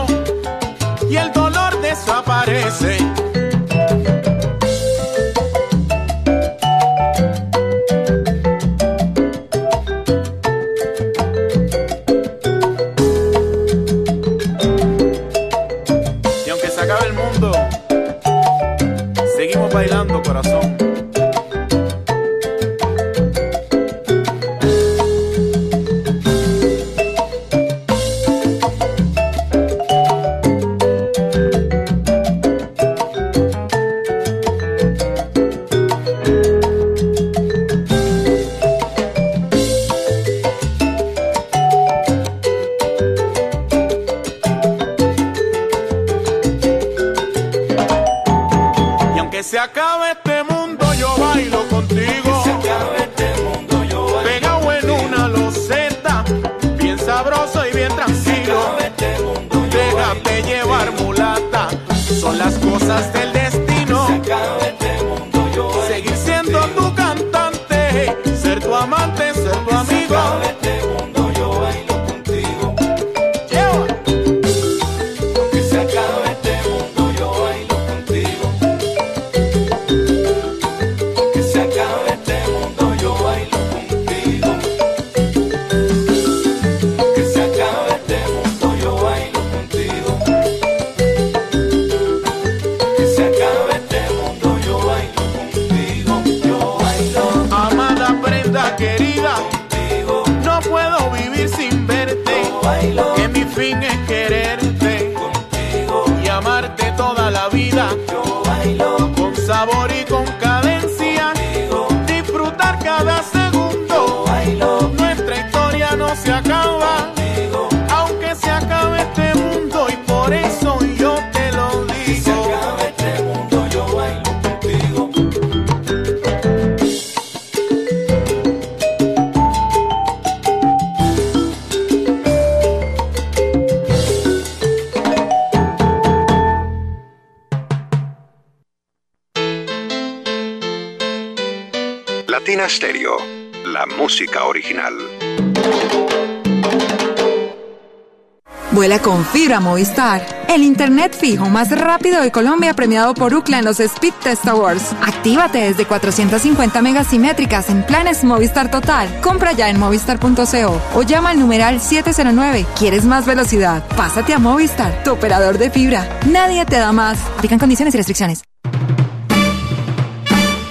Con 149.43 149.49
fibra 149.49 149.61
Movistar. 149.61 150.25
El 150.49 150.63
internet 150.63 151.17
fijo 151.19 151.47
más 151.51 151.77
rápido 151.77 152.21
de 152.21 152.31
Colombia 152.31 152.75
premiado 152.75 153.13
por 153.13 153.35
UCLA 153.35 153.59
en 153.59 153.65
los 153.65 153.81
Speed 153.81 154.13
Test 154.23 154.47
Awards. 154.47 154.93
Actívate 155.03 155.59
desde 155.59 155.85
450 155.85 156.81
megasimétricas 156.81 157.69
en 157.69 157.83
planes 157.83 158.23
Movistar 158.23 158.71
Total. 158.71 159.09
Compra 159.21 159.51
ya 159.51 159.69
en 159.69 159.81
movistar.co 159.81 160.81
o 160.95 161.03
llama 161.03 161.31
al 161.31 161.41
numeral 161.41 161.81
709. 161.81 162.67
¿Quieres 162.79 163.05
más 163.05 163.27
velocidad? 163.27 163.83
Pásate 163.97 164.33
a 164.33 164.39
Movistar, 164.39 165.03
tu 165.03 165.11
operador 165.11 165.59
de 165.59 165.71
fibra. 165.71 166.07
Nadie 166.31 166.65
te 166.65 166.77
da 166.77 166.93
más. 166.93 167.19
Aplican 167.37 167.59
condiciones 167.59 167.95
y 167.95 167.97
restricciones. 167.97 168.45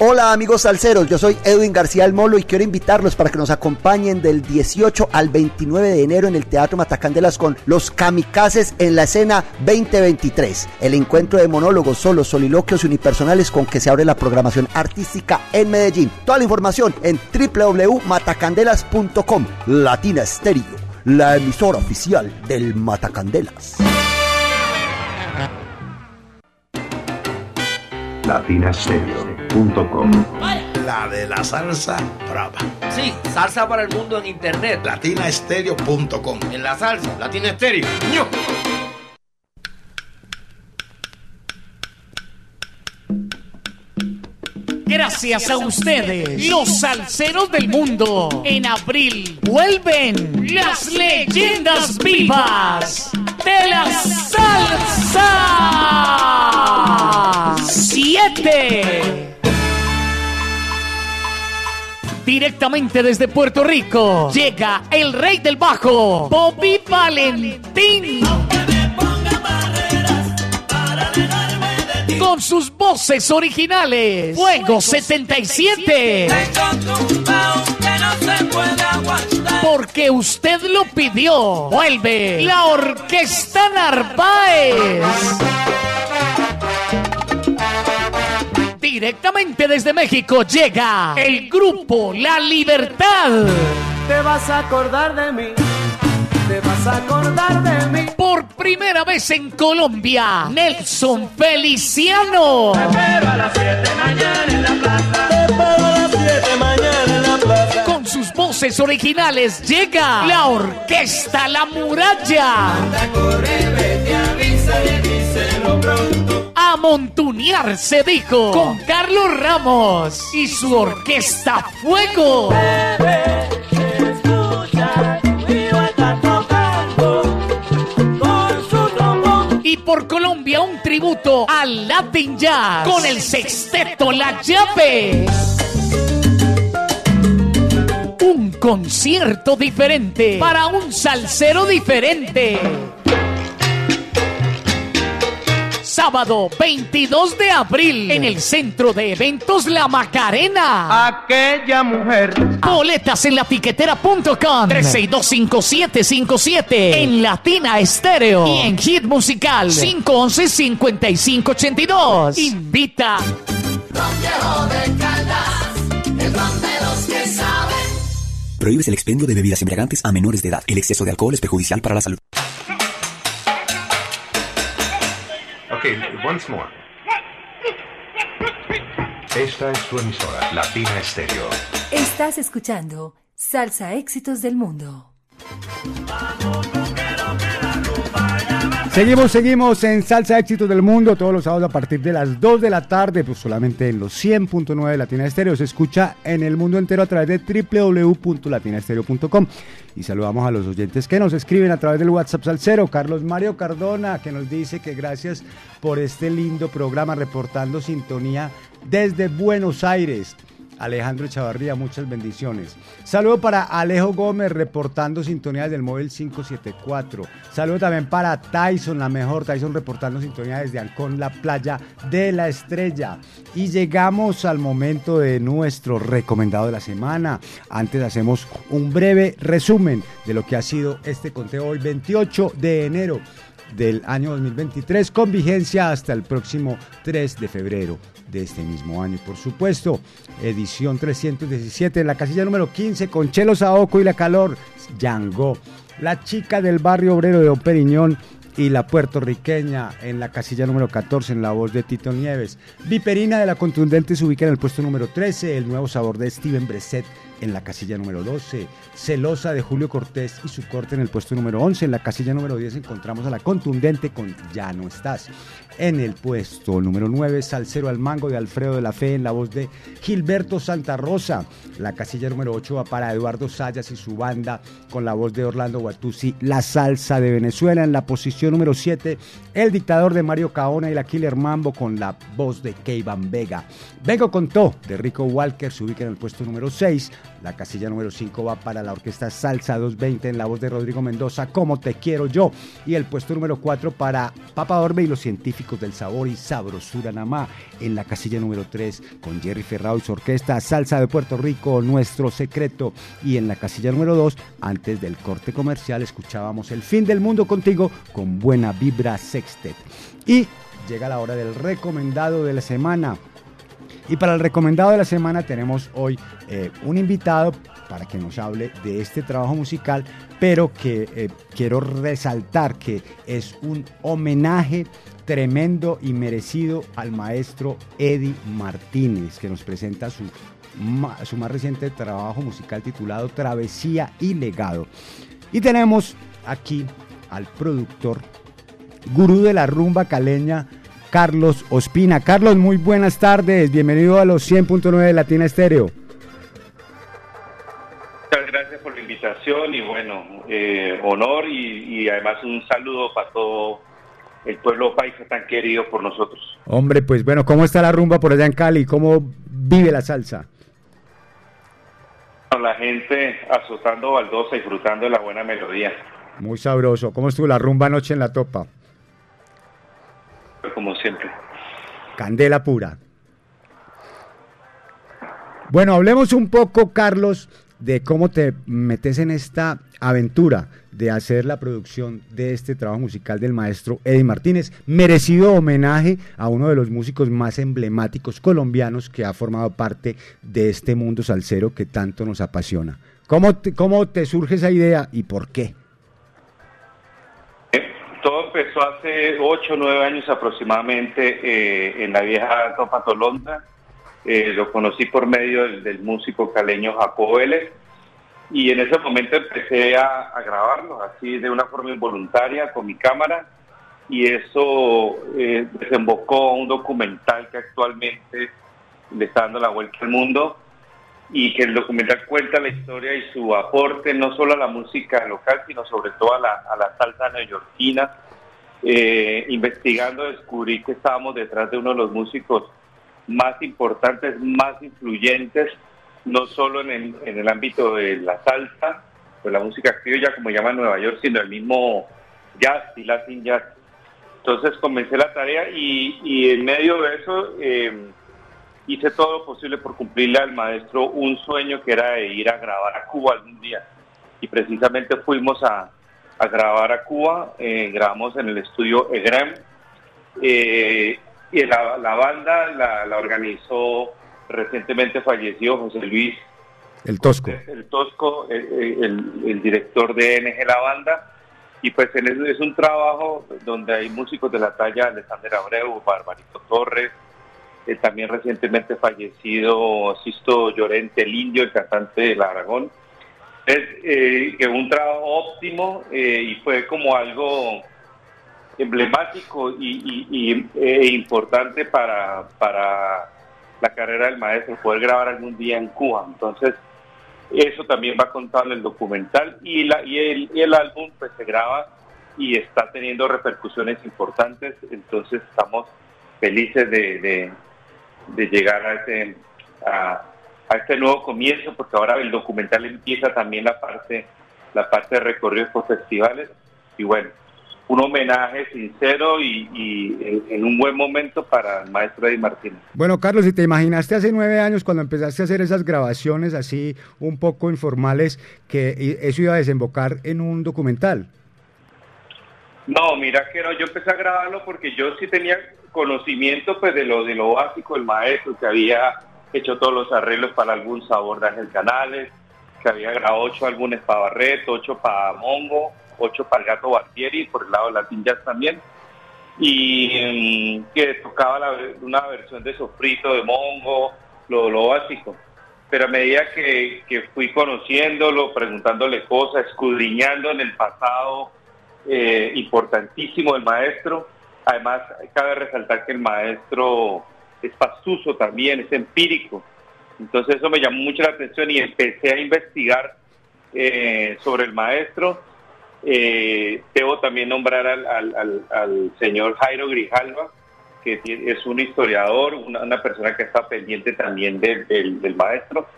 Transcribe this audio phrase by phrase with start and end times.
[0.04, 3.50] Hola amigos salseros, yo soy Edwin García El Molo y quiero invitarlos para que nos
[3.50, 8.96] acompañen del 18 al 29 de enero en el Teatro Matacandelas con Los Kamikazes en
[8.96, 10.68] la escena 2023.
[10.80, 15.70] El encuentro de monólogos, solos, soliloquios unipersonales con que se abre la programación artística en
[15.70, 16.10] Medellín.
[16.26, 19.46] Toda la información en www.matacandelas.com.
[19.68, 20.64] Latina Stereo,
[21.04, 23.76] la emisora oficial del Matacandelas.
[30.86, 31.98] La de la salsa
[32.30, 32.58] brava.
[32.90, 34.80] Sí, salsa para el mundo en internet.
[34.82, 37.86] Latinastereo.com En la salsa, Latina Estéreo.
[44.86, 48.42] Gracias a ustedes, los salseros del mundo.
[48.44, 53.10] En abril vuelven las leyendas vivas
[53.44, 55.28] de la salsa.
[57.66, 59.31] Siete.
[62.24, 68.20] Directamente desde Puerto Rico llega el rey del bajo, Bobby Valentín.
[72.18, 74.36] Con sus voces originales.
[74.36, 76.28] Fuego 77.
[79.62, 81.68] Porque usted lo pidió.
[81.70, 85.02] Vuelve la Orquesta Narváez.
[88.92, 93.46] Directamente desde México llega el grupo La Libertad.
[94.06, 95.48] Te vas a acordar de mí.
[96.46, 98.06] Te vas a acordar de mí.
[98.14, 102.72] Por primera vez en Colombia, Nelson Feliciano.
[102.74, 105.32] Pero a las 7 de mañana en la plaza.
[108.34, 112.74] Voces originales llega la orquesta La Muralla.
[116.54, 122.50] A montunear se dijo con Carlos Ramos y su orquesta Fuego.
[129.62, 135.26] Y por Colombia un tributo al Latin Jazz con el sexteto La Llave.
[138.62, 142.60] Concierto diferente para un salsero diferente.
[145.82, 151.08] Sábado 22 de abril en el Centro de Eventos La Macarena.
[151.08, 152.32] Aquella mujer.
[152.60, 162.38] Boletas en latiquetera.com 3625757 en Latina Estéreo y en Hit Musical 511-5582.
[162.38, 163.18] Invita.
[168.62, 170.62] Prohíbes el expendio de bebidas embriagantes a menores de edad.
[170.68, 172.16] El exceso de alcohol es perjudicial para la salud.
[175.76, 176.68] Okay, once more.
[179.34, 181.50] Esta es tu emisora, Latina Estéreo.
[181.90, 185.12] Estás escuchando Salsa Éxitos del Mundo.
[188.92, 192.60] Seguimos, seguimos en Salsa Éxitos del Mundo todos los sábados a partir de las 2
[192.60, 195.56] de la tarde, pues solamente en los 100.9 de Latina Estéreo.
[195.56, 199.46] Se escucha en el mundo entero a través de www.latinaestereo.com.
[199.96, 202.86] Y saludamos a los oyentes que nos escriben a través del WhatsApp Salcero.
[202.86, 205.42] Carlos Mario Cardona, que nos dice que gracias
[205.80, 208.50] por este lindo programa reportando sintonía
[208.90, 210.36] desde Buenos Aires.
[210.82, 212.74] Alejandro Chavarría, muchas bendiciones.
[213.04, 217.22] Saludo para Alejo Gómez reportando sintonía del móvil 574.
[217.52, 221.78] Saludo también para Tyson, la mejor Tyson reportando sintonía desde Ancón, la playa
[222.10, 223.18] de la estrella.
[223.54, 227.38] Y llegamos al momento de nuestro recomendado de la semana.
[227.70, 232.86] Antes hacemos un breve resumen de lo que ha sido este conteo hoy 28 de
[232.86, 233.20] enero
[233.76, 237.98] del año 2023 con vigencia hasta el próximo 3 de febrero
[238.32, 239.18] de este mismo año.
[239.24, 240.00] Por supuesto,
[240.42, 244.56] edición 317 en la casilla número 15 con Chelo Saoco y la calor,
[244.98, 245.58] Yango.
[246.00, 248.18] La chica del barrio obrero de Don Periñón
[248.56, 252.58] y la puertorriqueña en la casilla número 14 en la voz de Tito Nieves.
[252.84, 256.30] Viperina de la contundente se ubica en el puesto número 13, el nuevo sabor de
[256.30, 257.04] Steven Breset
[257.40, 261.34] en la casilla número 12, Celosa de Julio Cortés y su corte en el puesto
[261.34, 265.28] número 11, en la casilla número 10 encontramos a la contundente con Ya no estás.
[265.78, 269.32] En el puesto número 9, Salcero al Mango de Alfredo de la Fe en la
[269.32, 269.68] voz de
[270.00, 271.46] Gilberto Santa Rosa.
[271.78, 275.44] La casilla número 8 va para Eduardo Sayas y su banda con la voz de
[275.44, 277.84] Orlando Guatusi, La Salsa de Venezuela.
[277.84, 279.18] En la posición número 7,
[279.54, 283.64] El Dictador de Mario Caona y la Killer Mambo con la voz de Keivan Vega.
[284.04, 287.10] Vengo con To de Rico Walker se ubica en el puesto número 6.
[287.42, 291.02] La casilla número 5 va para la orquesta Salsa 220 en la voz de Rodrigo
[291.02, 292.52] Mendoza, Como te quiero yo.
[292.86, 297.10] Y el puesto número 4 para Papa Orbe y los científicos del sabor y sabrosura
[297.10, 297.48] Namá
[297.80, 301.82] en la casilla número 3 con Jerry Ferrao y su orquesta Salsa de Puerto Rico,
[301.82, 302.92] Nuestro Secreto.
[303.24, 307.46] Y en la casilla número 2, antes del corte comercial, escuchábamos El fin del mundo
[307.46, 309.76] contigo con buena vibra sextet.
[310.26, 310.46] Y
[310.88, 313.18] llega la hora del recomendado de la semana.
[314.08, 316.18] Y para el recomendado de la semana tenemos hoy
[316.48, 317.52] eh, un invitado
[317.88, 320.04] para que nos hable de este trabajo musical,
[320.40, 324.86] pero que eh, quiero resaltar que es un homenaje
[325.24, 330.24] tremendo y merecido al maestro Eddie Martínez, que nos presenta su,
[331.24, 334.88] su más reciente trabajo musical titulado Travesía y Legado.
[335.52, 336.86] Y tenemos aquí
[337.30, 338.20] al productor,
[339.14, 340.66] gurú de la rumba caleña,
[341.12, 342.20] Carlos Ospina.
[342.20, 343.70] Carlos, muy buenas tardes.
[343.70, 345.90] Bienvenido a los 100.9 de Latina Estéreo.
[348.30, 353.28] Muchas gracias por la invitación y bueno, eh, honor y, y además un saludo para
[353.28, 353.82] todo
[354.46, 356.40] el pueblo paisa tan querido por nosotros.
[356.64, 358.86] Hombre, pues bueno, ¿cómo está la rumba por allá en Cali?
[358.86, 360.46] ¿Cómo vive la salsa?
[362.58, 365.92] La gente azotando baldosa, disfrutando de la buena melodía,
[366.38, 367.12] Muy sabroso.
[367.12, 368.66] ¿Cómo estuvo la rumba anoche en la topa?
[370.74, 371.30] Como siempre.
[372.16, 372.98] Candela pura.
[375.70, 381.58] Bueno, hablemos un poco, Carlos, de cómo te metes en esta aventura de hacer la
[381.58, 386.90] producción de este trabajo musical del maestro Eddie Martínez, merecido homenaje a uno de los
[386.90, 392.40] músicos más emblemáticos colombianos que ha formado parte de este mundo salsero que tanto nos
[392.40, 392.98] apasiona.
[393.26, 395.74] ¿Cómo te, cómo te surge esa idea y por qué?
[398.22, 403.64] Todo empezó hace 8 o 9 años aproximadamente eh, en la vieja Topa Tolonda.
[404.24, 407.72] Eh, lo conocí por medio del, músico caleño Jacobo Vélez.
[408.52, 412.94] y en ese momento empecé a, a grabarlo así de una forma involuntaria con mi
[412.94, 413.46] cámara
[414.08, 418.50] y eso eh, desembocó un documental que actualmente
[419.10, 420.58] le está dando la vuelta al mundo
[421.32, 425.26] y que el documental cuenta la historia y su aporte no solo a la música
[425.26, 428.10] local, sino sobre todo a la, a la salsa neoyorquina.
[428.82, 432.64] Eh, investigando descubrí que estábamos detrás de uno de los músicos
[433.28, 435.72] más importantes, más influyentes,
[436.24, 439.04] no solo en el, en el ámbito de la salsa,
[439.42, 442.08] de la música criolla, como llaman Nueva York, sino el mismo
[442.60, 443.62] jazz y latin jazz.
[444.38, 448.10] Entonces comencé la tarea y, y en medio de eso eh,
[448.86, 452.56] hice todo lo posible por cumplirle al maestro un sueño que era de ir a
[452.58, 453.86] grabar a Cuba algún día.
[454.40, 455.90] Y precisamente fuimos a,
[456.38, 459.54] a grabar a Cuba, eh, grabamos en el estudio EGREM.
[460.42, 461.18] eh,
[461.52, 464.12] y la, la banda la, la organizó
[464.48, 466.34] recientemente fallecido José Luis
[467.04, 467.50] El Tosco.
[467.50, 471.32] el Tosco, el, el- el director de NG La Banda,
[471.82, 475.54] y pues en eso es un trabajo donde hay músicos de la talla de Alexander
[475.56, 477.10] Abreu, Barbarito Torres,
[477.86, 482.90] eh, también recientemente fallecido Sisto Llorente, el indio, el cantante del Aragón.
[483.66, 487.82] Es eh, que un trabajo óptimo eh, y fue como algo
[488.78, 493.30] emblemático y, eh, importante para, para
[493.80, 496.24] la carrera del maestro, poder grabar algún día en Cuba.
[496.26, 496.74] Entonces,
[497.54, 501.30] eso también va contado en el documental y, la, y, el, y el álbum pues
[501.36, 501.86] se graba
[502.38, 505.86] y está teniendo repercusiones importantes, entonces estamos
[506.40, 507.52] felices de, de-
[508.28, 509.36] de llegar a este,
[509.86, 510.22] a,
[510.68, 514.26] a este nuevo comienzo, porque ahora el documental empieza también la parte,
[514.74, 516.48] la parte de recorridos por festivales
[516.96, 517.28] y bueno,
[517.88, 522.78] un homenaje sincero y, y en, en un buen momento para el maestro Eddie Martínez.
[522.94, 526.96] Bueno, Carlos, si te imaginaste hace nueve años cuando empezaste a hacer esas grabaciones así
[527.18, 528.38] un poco informales,
[528.68, 531.26] que eso iba a desembocar en un documental.
[532.86, 535.58] No, mira que no, yo empecé a grabarlo porque yo sí tenía
[535.92, 539.14] conocimiento pues de lo de lo básico, el maestro que había
[539.52, 542.32] hecho todos los arreglos para algún sabor de Ángel Canales,
[542.82, 547.46] que había grabado ocho álbumes para Barreto, ocho para Mongo, ocho para el Gato Bartieri,
[547.46, 548.80] por el lado de Latin Jazz también,
[549.58, 554.12] y mm, que tocaba una versión de Sofrito de Mongo,
[554.48, 555.36] lo, lo básico.
[555.90, 561.50] Pero a medida que, que fui conociéndolo, preguntándole cosas, escudriñando en el pasado,
[562.06, 564.28] eh, importantísimo del maestro.
[564.64, 565.02] Además,
[565.34, 567.24] cabe resaltar que el maestro
[567.62, 569.62] es pastuso también, es empírico.
[570.18, 573.16] Entonces eso me llamó mucho la atención y empecé a investigar
[573.74, 575.40] eh, sobre el maestro.
[576.04, 580.50] Eh, debo también nombrar al, señor Jairo Grijalva,
[581.02, 585.88] que es un historiador, una, persona que está pendiente también del, maestro.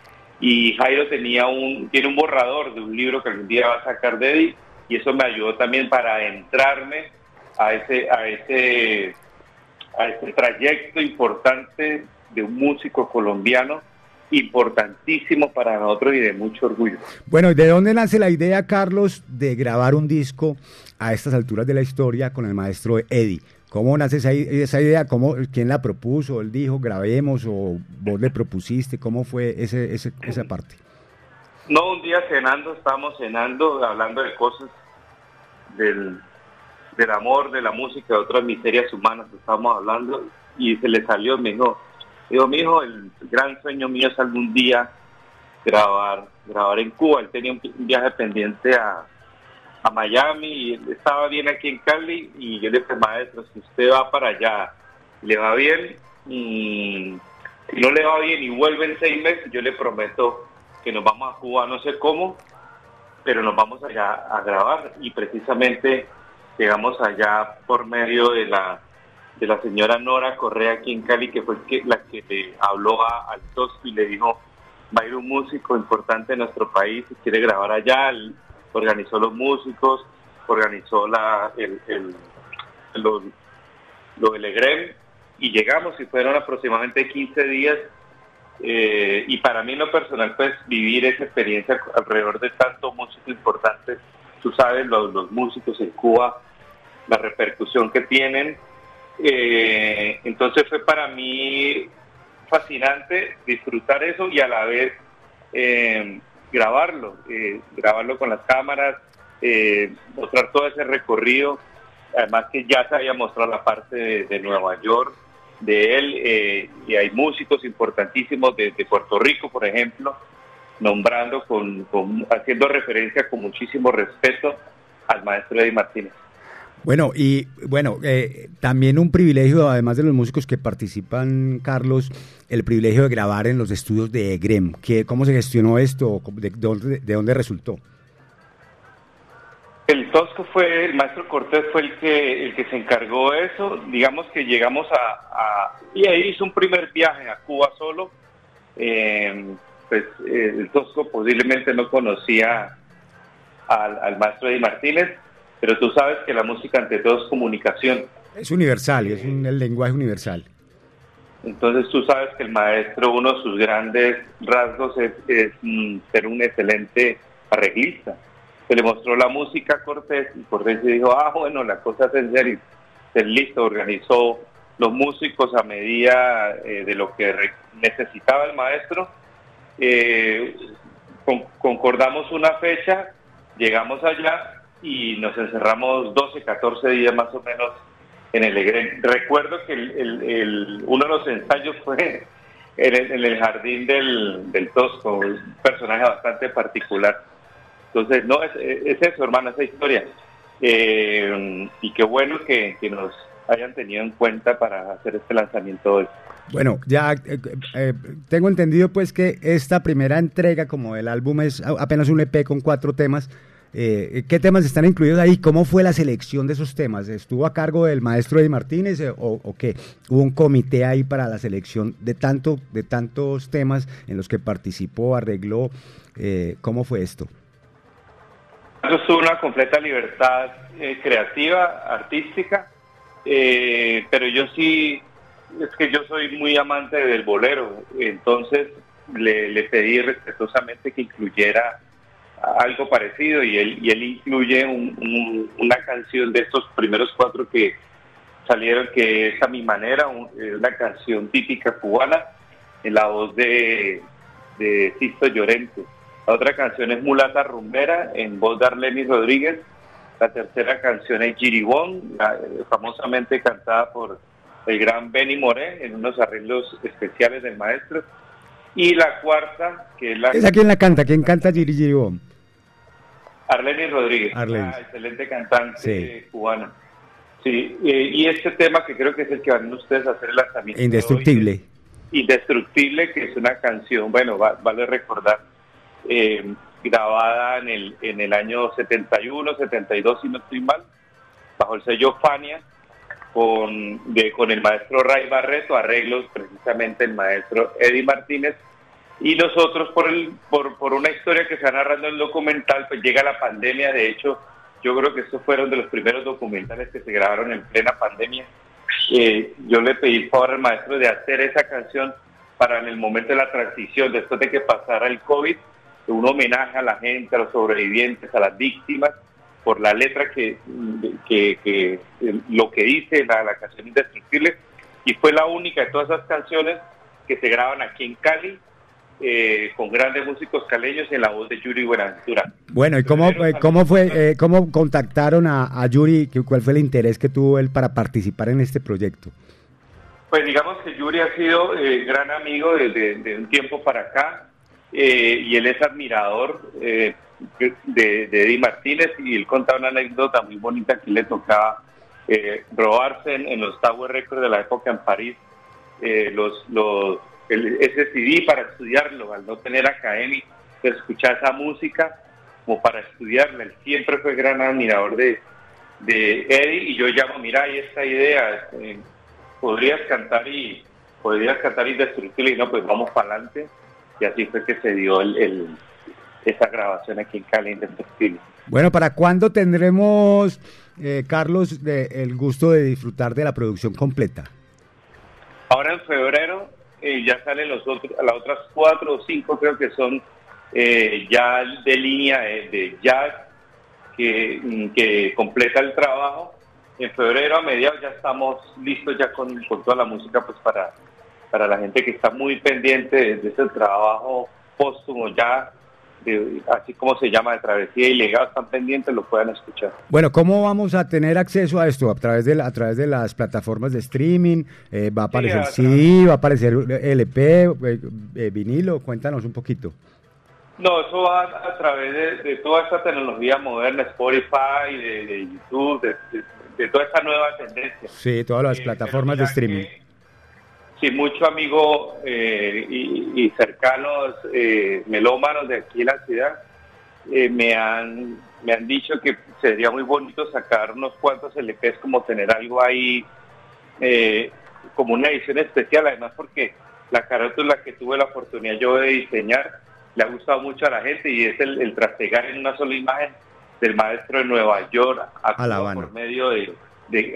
[0.40, 3.84] Y Jairo tenía un, tiene un borrador de un libro que algún día va a
[3.84, 4.54] sacar de Eddie,
[4.88, 7.10] y eso me ayudó también para adentrarme
[7.58, 9.14] a ese, a ese,
[9.98, 12.04] a ese trayecto importante
[12.34, 13.80] de un músico colombiano
[14.30, 16.98] importantísimo para nosotros y de mucho orgullo.
[17.26, 20.56] Bueno, ¿y de dónde nace la idea, Carlos, de grabar un disco
[20.98, 23.40] a estas alturas de la historia con el maestro Eddie?
[23.70, 25.06] ¿Cómo nace esa, idea?
[25.06, 26.40] ¿Cómo, ¿Quién la propuso?
[26.40, 28.98] ¿Él dijo grabemos o vos le propusiste?
[28.98, 30.76] ¿Cómo fue ese, ese- esa parte?
[31.68, 34.68] No, un día cenando, estábamos cenando, hablando de cosas
[35.76, 36.20] del,
[36.96, 40.24] del amor, de la música, de otras miserias humanas, estábamos hablando,
[40.58, 41.78] y se le salió, me dijo,
[42.30, 44.90] digo, mi hijo, el gran sueño mío es algún día
[45.64, 47.20] grabar, grabar en Cuba.
[47.20, 49.06] Él tenía un, viaje pendiente a,
[49.82, 53.60] a Miami y él estaba bien aquí en Cali y yo le dije, maestro, si
[53.60, 54.72] usted va para allá,
[55.22, 55.96] le va bien,
[56.26, 57.18] y
[57.70, 60.46] si no le va bien y vuelve en seis meses, yo le prometo
[60.82, 62.36] que nos vamos a Cuba, no sé cómo,
[63.24, 66.06] pero nos vamos allá a grabar y precisamente
[66.58, 68.80] llegamos allá por medio de la
[69.36, 71.56] de la señora Nora Correa aquí en Cali, que fue
[71.86, 74.40] la que le habló a, al Tosco y le dijo,
[74.96, 78.34] va a ir un músico importante de nuestro país y quiere grabar allá, Él
[78.72, 80.06] organizó los músicos,
[80.46, 82.14] organizó la, el, el,
[82.94, 83.22] lo,
[84.18, 84.92] lo del EGREM
[85.38, 87.78] y llegamos y fueron aproximadamente 15 días
[88.60, 93.98] eh, y para mí lo personal pues vivir esa experiencia alrededor de tantos músicos importantes,
[94.44, 96.38] tú sabes, los, músicos en Cuba,
[97.08, 98.58] la repercusión que tienen,
[99.18, 101.88] eh, entonces fue para mí
[102.50, 104.92] fascinante disfrutar eso y a la vez
[105.54, 106.20] eh,
[106.52, 108.96] grabarlo, eh, grabarlo con las cámaras,
[110.14, 111.58] mostrar todo ese recorrido,
[112.16, 115.14] además que ya se había mostrado la parte de, Nueva York
[115.60, 120.16] de él y hay músicos importantísimos de, de Puerto Rico, por ejemplo,
[120.80, 124.54] nombrando, con, con- haciendo referencia con muchísimo respeto
[125.08, 126.12] al maestro Eddie Martínez.
[126.82, 132.10] Bueno, y bueno, eh, también un privilegio, además de los músicos que participan, Carlos,
[132.50, 134.74] el privilegio de grabar en los estudios de EGREM.
[134.82, 136.20] ¿Qué, ¿Cómo se gestionó esto?
[136.32, 137.76] ¿De, dónde, de dónde resultó?
[139.86, 143.78] El Tosco fue, el maestro Cortés fue el que el que se encargó de eso.
[143.90, 148.10] Digamos que llegamos a, a- y ahí hizo un primer viaje a Cuba solo.
[148.76, 149.54] Eh,
[149.88, 152.76] pues eh, el Tosco posiblemente no conocía
[153.68, 155.10] al, al maestro Eddie Martínez,
[155.60, 158.04] pero tú sabes que la música ante todo es comunicación.
[158.36, 160.44] Es universal, es un- el lenguaje universal.
[161.44, 166.26] Entonces tú sabes que el maestro, uno de sus grandes rasgos es, es, mm, ser
[166.26, 167.18] un excelente
[167.50, 168.16] arreglista.
[168.66, 172.14] Se le mostró la música a Cortés y Cortés dijo, ah, bueno, la cosa es
[172.14, 172.58] en serio.
[173.14, 174.40] Listo, organizó
[174.78, 177.32] los músicos a medida eh, de lo que
[177.80, 179.08] necesitaba el maestro.
[179.78, 180.56] Eh,
[181.24, 183.08] con- concordamos una fecha,
[183.56, 187.70] llegamos allá y nos encerramos 12, 14 días más o menos
[188.32, 189.02] en el Egren.
[189.02, 192.26] Recuerdo que el- uno de los ensayos fue
[192.76, 197.22] en el, jardín del, del Tosco, un personaje bastante particular.
[197.94, 200.04] Entonces, no, es, es eso, hermano, esa historia.
[200.60, 203.14] Eh, y qué bueno que, que nos
[203.48, 206.06] hayan tenido en cuenta para hacer este lanzamiento hoy.
[206.52, 207.38] Bueno, ya eh,
[207.74, 207.94] eh,
[208.28, 212.60] tengo entendido pues que esta primera entrega como el álbum es apenas un EP con
[212.60, 213.28] cuatro temas.
[213.76, 215.36] Eh, ¿Qué temas están incluidos ahí?
[215.36, 217.08] ¿Cómo fue la selección de esos temas?
[217.08, 219.74] ¿Estuvo a cargo del maestro Eddie Martínez eh, o, o qué?
[220.08, 224.38] ¿Hubo un comité ahí para la selección de, tanto, de tantos temas en los que
[224.38, 225.70] participó, arregló?
[226.16, 227.26] Eh, ¿Cómo fue esto?
[228.84, 230.50] Eso es una completa libertad
[231.02, 232.68] creativa, artística,
[233.24, 235.00] pero yo sí,
[235.60, 238.68] es que yo soy muy amante del bolero, entonces
[239.14, 241.80] le, pedí respetuosamente que incluyera
[242.58, 247.74] algo parecido y él, incluye un- un- una canción de estos primeros cuatro que
[248.46, 250.06] salieron, que es a mi manera,
[250.38, 252.24] eh, una canción típica cubana
[252.82, 254.02] en la voz de,
[254.58, 255.82] de Sisto Llorente.
[256.26, 259.60] La otra canción es Mulata Rumbera en voz de Arlenis Rodríguez.
[260.20, 264.18] La tercera canción es Giribón, eh, famosamente cantada por
[264.66, 268.02] el gran Benny Moré en unos arreglos especiales del maestro.
[268.76, 271.04] Y la cuarta, que es la ¿Esa quién la canta?
[271.04, 272.18] ¿Quién canta Giri Giri Bom?
[273.48, 274.68] Arlenis Rodríguez, Arlenis.
[274.68, 275.80] una excelente cantante
[276.22, 276.26] Sí.
[276.30, 276.72] cubana.
[277.42, 280.30] Sí, eh, y este tema que creo que es el que van ustedes a hacer
[280.30, 280.80] el lanzamiento.
[280.80, 281.60] hoy, Indestructible.
[282.10, 285.40] Indestructible, que es una canción, bueno, va- vale recordar,
[286.08, 290.82] eh, grabada en el, en el año 71, 72, si no estoy mal,
[291.58, 292.60] bajo el sello Fania,
[293.34, 294.00] con,
[294.50, 298.54] el maestro Ray Barreto, arreglos precisamente el maestro Eddie Martínez,
[299.20, 303.02] y nosotros por, el, por, una historia que se va narrando en el documental, pues
[303.02, 304.40] llega la pandemia, de hecho,
[304.84, 308.46] yo creo que estos fueron de los primeros documentales que se grabaron en plena pandemia.
[309.10, 312.14] Eh, yo le pedí favor al maestro de hacer esa canción
[312.56, 315.56] para en el momento de la transición, después de que pasara el COVID,
[316.06, 319.10] un homenaje a la gente, a los sobrevivientes, a las víctimas,
[319.64, 320.58] por la letra que,
[321.26, 324.56] que, que, eh, lo que dice la, la canción Indestructible,
[325.06, 326.78] y fue la única de todas esas canciones
[327.26, 328.58] que se graban aquí en Cali,
[329.20, 332.52] eh, con grandes músicos caleños en la voz de Yuri Buenaventura.
[332.72, 336.26] Bueno, ¿y cómo, eh, cómo fue, eh, cómo contactaron a, a Yuri?
[336.26, 339.30] ¿Qué- ¿Cuál fue el interés que tuvo él para participar en este proyecto?
[340.30, 341.70] Pues digamos que Yuri ha sido
[342.06, 344.48] gran amigo desde de un tiempo para acá
[344.92, 346.72] y él es admirador
[347.86, 351.82] de, Eddie Martínez y él contaba una anécdota muy bonita que le tocaba
[352.28, 355.36] eh, robarse en, los Tower Records de la época en París
[356.00, 357.18] eh, los, los,
[357.48, 360.42] el- ese CD para estudiarlo, al no tener academia,
[360.82, 362.18] escuchar esa música
[362.66, 363.64] como para estudiarla.
[363.64, 365.40] Él siempre fue gran admirador de,
[366.00, 368.98] de Eddie y yo llamo, mira, hay esta idea, eh,
[369.60, 370.82] podrías cantar y
[371.22, 373.66] podrías cantar indestructible y no, pues vamos para adelante.
[374.20, 375.76] Y así fue que se dio el-
[376.50, 378.38] esa grabación aquí en Cali, indestructible.
[378.66, 380.58] Bueno, ¿para cuándo tendremos,
[381.00, 384.44] eh, Carlos, de- el gusto de disfrutar de la producción completa?
[385.68, 386.68] Ahora en febrero
[387.02, 390.22] eh, ya salen los otros, las otras cuatro o cinco creo que son
[390.72, 393.34] eh, ya de línea de, de jazz
[394.16, 396.54] que, mm, que completa el trabajo.
[396.98, 400.94] En febrero a mediados ya estamos listos ya con, con toda la música pues para,
[401.50, 404.48] para la gente que está muy pendiente de, de ese trabajo
[404.78, 405.72] póstumo ya,
[406.74, 409.92] así como se llama de travesía y legado, están pendientes, lo puedan escuchar.
[410.08, 412.10] Bueno, ¿cómo vamos a tener acceso a esto?
[412.10, 414.64] ¿A través de, la- a través de las plataformas de streaming?
[414.90, 416.26] Eh, ¿Va a aparecer CD?
[416.26, 417.62] ¿Va a aparecer LP?
[417.64, 417.98] eh,
[418.36, 419.00] eh, ¿Vinilo?
[419.00, 419.92] Cuéntanos un poquito.
[420.78, 426.00] No, eso va a través de, de toda esta tecnología moderna, Spotify, de, de YouTube,
[426.02, 426.44] de, de-
[426.76, 428.08] de toda esta nueva tendencia.
[428.08, 429.84] Sí, todas las plataformas de streaming.
[431.00, 436.62] Sí, muchos amigos eh, y, y cercanos eh, melómanos de aquí en la ciudad
[437.30, 442.22] eh, me han me han dicho que sería muy bonito sacar unos cuantos LPs, como
[442.22, 443.24] tener algo ahí
[444.00, 444.50] eh,
[444.94, 446.74] como una edición especial, además porque
[447.10, 449.80] la carátula que tuve la oportunidad yo de diseñar
[450.14, 452.94] le ha gustado mucho a la gente y es el, el trastegar en una sola
[452.94, 453.30] imagen
[453.80, 456.00] del maestro de Nueva York A La Habana.
[456.02, 456.72] por medio de,
[457.08, 457.34] de-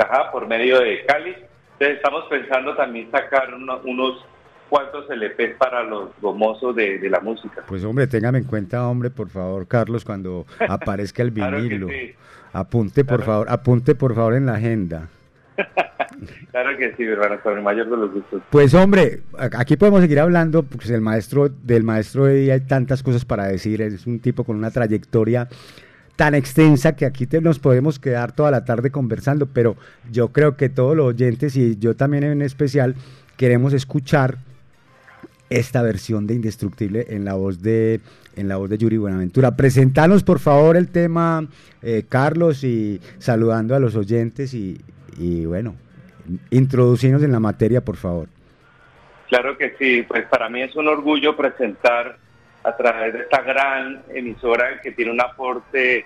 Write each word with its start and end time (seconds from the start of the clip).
ajá, 0.00 0.30
por 0.30 0.46
medio 0.46 0.78
de 0.80 1.04
Cali. 1.04 1.34
Entonces 1.80 1.96
estamos 1.96 2.24
pensando 2.28 2.76
también 2.76 3.10
sacar 3.10 3.54
uno- 3.54 3.80
unos 3.84 4.22
cuantos 4.68 5.06
LPs 5.08 5.56
para 5.58 5.82
los 5.82 6.10
gomosos 6.20 6.76
de, 6.76 6.98
de 6.98 7.08
la 7.10 7.20
música. 7.20 7.64
Pues 7.66 7.82
hombre, 7.84 8.06
téngame 8.06 8.38
en 8.38 8.44
cuenta, 8.44 8.86
hombre, 8.86 9.08
por 9.10 9.30
favor, 9.30 9.66
Carlos, 9.66 10.04
cuando 10.04 10.44
aparezca 10.68 11.22
el 11.22 11.32
Claro 11.32 11.56
vinilo. 11.62 11.88
sí. 11.88 12.12
Apunte, 12.52 13.04
por 13.04 13.22
favor, 13.22 13.46
apunte, 13.48 13.94
por 13.94 14.14
favor, 14.14 14.34
en 14.34 14.46
la 14.46 14.54
agenda. 14.54 15.08
Claro 16.50 16.76
que 16.76 16.94
sí, 16.96 17.04
hermano, 17.04 17.40
con 17.42 17.56
el 17.56 17.62
mayor 17.62 17.88
de 17.88 17.96
los 17.96 18.12
gustos. 18.12 18.42
Pues 18.50 18.74
hombre, 18.74 19.20
aquí 19.56 19.76
podemos 19.76 20.00
seguir 20.02 20.20
hablando, 20.20 20.64
pues 20.64 20.90
el 20.90 21.00
maestro, 21.00 21.48
del 21.48 21.82
maestro 21.82 22.28
Eddie 22.28 22.52
hay 22.52 22.60
tantas 22.60 23.02
cosas 23.02 23.24
para 23.24 23.46
decir, 23.46 23.80
es 23.80 24.06
un 24.06 24.18
tipo 24.20 24.44
con 24.44 24.56
una 24.56 24.70
trayectoria 24.70 25.48
tan 26.20 26.34
extensa 26.34 26.94
que 26.94 27.06
aquí 27.06 27.26
nos 27.40 27.58
podemos 27.58 27.98
quedar 27.98 28.32
toda 28.32 28.50
la 28.50 28.66
tarde 28.66 28.90
conversando, 28.90 29.46
pero 29.46 29.76
yo 30.12 30.28
creo 30.28 30.54
que 30.54 30.68
todos 30.68 30.94
los 30.94 31.06
oyentes 31.06 31.56
y 31.56 31.78
yo 31.78 31.96
también 31.96 32.24
en 32.24 32.42
especial 32.42 32.94
queremos 33.38 33.72
escuchar 33.72 34.36
esta 35.48 35.80
versión 35.80 36.26
de 36.26 36.34
Indestructible 36.34 37.06
en 37.08 37.24
la 37.24 37.32
voz 37.32 37.62
de 37.62 38.02
en 38.36 38.48
la 38.48 38.58
voz 38.58 38.68
de 38.68 38.76
Yuri 38.76 38.98
Buenaventura. 38.98 39.56
Presentanos 39.56 40.22
por 40.22 40.40
favor 40.40 40.76
el 40.76 40.88
tema, 40.88 41.46
eh, 41.80 42.04
Carlos, 42.06 42.64
y 42.64 43.00
saludando 43.16 43.74
a 43.74 43.80
los 43.80 43.96
oyentes 43.96 44.52
y, 44.52 44.78
y 45.16 45.46
bueno, 45.46 45.74
introducirnos 46.50 47.22
en 47.22 47.32
la 47.32 47.40
materia, 47.40 47.80
por 47.80 47.96
favor. 47.96 48.28
Claro 49.30 49.56
que 49.56 49.74
sí, 49.78 50.04
pues 50.06 50.26
para 50.26 50.50
mí 50.50 50.60
es 50.60 50.76
un 50.76 50.86
orgullo 50.86 51.34
presentar 51.34 52.18
a 52.62 52.76
través 52.76 53.12
de 53.14 53.20
esta 53.20 53.42
gran 53.42 54.02
emisora 54.14 54.80
que 54.80 54.92
tiene 54.92 55.10
un 55.10 55.20
aporte 55.20 56.04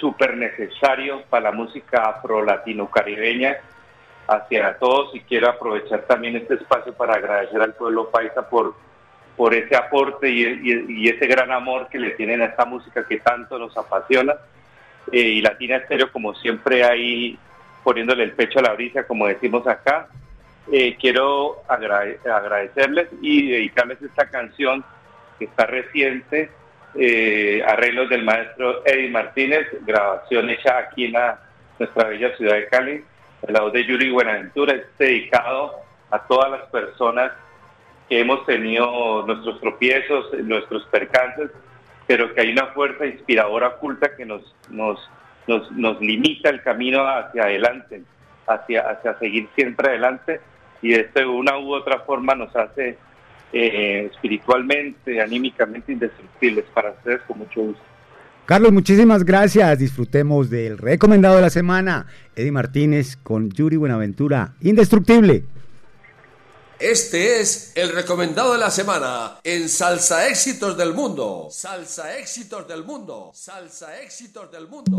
súper 0.00 0.36
necesario 0.36 1.22
para 1.28 1.50
la 1.50 1.52
música 1.52 2.04
afro-latino-caribeña 2.08 3.56
hacia 4.26 4.78
todos 4.78 5.14
y 5.14 5.20
quiero 5.20 5.50
aprovechar 5.50 6.02
también 6.02 6.36
este 6.36 6.54
espacio 6.54 6.94
para 6.94 7.14
agradecer 7.14 7.60
al 7.60 7.74
pueblo 7.74 8.10
paisa 8.10 8.48
por, 8.48 8.74
por 9.36 9.54
ese 9.54 9.76
aporte 9.76 10.30
y, 10.30 11.08
ese 11.08 11.26
gran 11.26 11.50
amor 11.52 11.88
que 11.88 11.98
le 11.98 12.10
tienen 12.12 12.40
a 12.40 12.46
esta 12.46 12.64
música 12.64 13.06
que 13.06 13.18
tanto 13.18 13.58
nos 13.58 13.76
apasiona. 13.76 14.34
Eh, 15.10 15.18
y 15.20 15.40
Latina 15.42 15.76
Estéreo, 15.76 16.10
como 16.12 16.34
siempre, 16.34 16.84
ahí 16.84 17.38
poniéndole 17.82 18.22
el 18.22 18.32
pecho 18.32 18.60
a 18.60 18.62
la 18.62 18.72
brisa, 18.72 19.04
como 19.06 19.26
decimos 19.26 19.66
acá. 19.66 20.08
Eh, 20.70 20.96
quiero 20.98 21.64
agrade- 21.68 22.18
agradecerles 22.24 23.08
y 23.20 23.50
dedicarles 23.50 24.00
esta 24.00 24.30
canción 24.30 24.84
que 25.42 25.50
está 25.50 25.66
reciente, 25.66 26.50
eh, 26.94 27.62
arreglos 27.66 28.08
del 28.08 28.22
maestro 28.24 28.82
Eddie 28.86 29.10
Martínez, 29.10 29.66
grabación 29.84 30.48
hecha 30.50 30.78
aquí 30.78 31.06
en 31.06 31.12
la- 31.12 31.40
nuestra 31.80 32.08
bella 32.08 32.36
ciudad 32.36 32.54
de 32.54 32.68
Cali, 32.68 33.04
en 33.46 33.52
la 33.52 33.60
voz 33.62 33.72
de 33.72 33.84
Yuri 33.84 34.10
Buenaventura, 34.10 34.74
es 34.74 34.84
dedicado 34.98 35.74
a 36.12 36.20
todas 36.28 36.48
las 36.50 36.62
personas 36.70 37.32
que 38.08 38.20
hemos 38.20 38.46
tenido 38.46 39.26
nuestros 39.26 39.60
tropiezos, 39.60 40.32
nuestros 40.44 40.84
percances, 40.86 41.50
pero 42.06 42.32
que 42.32 42.40
hay 42.42 42.52
una 42.52 42.66
fuerza 42.68 43.04
inspiradora 43.06 43.68
oculta 43.68 44.14
que 44.16 44.24
nos, 44.24 44.54
nos, 44.70 45.10
nos, 45.48 45.72
nos 45.72 46.00
limita 46.00 46.50
el 46.50 46.62
camino 46.62 47.04
hacia 47.08 47.44
adelante, 47.44 48.02
hacia, 48.46 48.82
hacia 48.82 49.18
seguir 49.18 49.48
siempre 49.56 49.88
adelante, 49.88 50.40
y 50.82 50.90
de 50.92 51.26
una 51.26 51.58
u 51.58 51.74
otra 51.74 52.00
forma 52.00 52.34
nos 52.36 52.54
hace 52.54 52.96
eh, 53.52 54.10
espiritualmente, 54.12 55.20
anímicamente 55.20 55.92
indestructibles 55.92 56.64
para 56.74 56.92
ustedes 56.92 57.20
con 57.22 57.38
mucho 57.38 57.60
gusto. 57.60 57.82
Carlos, 58.46 58.72
muchísimas 58.72 59.24
gracias. 59.24 59.78
Disfrutemos 59.78 60.50
del 60.50 60.78
recomendado 60.78 61.36
de 61.36 61.42
la 61.42 61.50
semana, 61.50 62.06
Eddie 62.34 62.52
Martínez 62.52 63.16
con 63.16 63.50
Yuri 63.50 63.76
Buenaventura, 63.76 64.54
indestructible. 64.60 65.44
Este 66.82 67.40
es 67.40 67.72
el 67.76 67.92
recomendado 67.92 68.54
de 68.54 68.58
la 68.58 68.70
semana 68.70 69.38
en 69.44 69.68
Salsa 69.68 70.28
Éxitos 70.28 70.76
del 70.76 70.94
Mundo. 70.94 71.46
Salsa 71.48 72.18
Éxitos 72.18 72.66
del 72.66 72.82
Mundo. 72.82 73.30
Salsa 73.32 74.00
Éxitos 74.00 74.50
del 74.50 74.66
Mundo. 74.66 74.96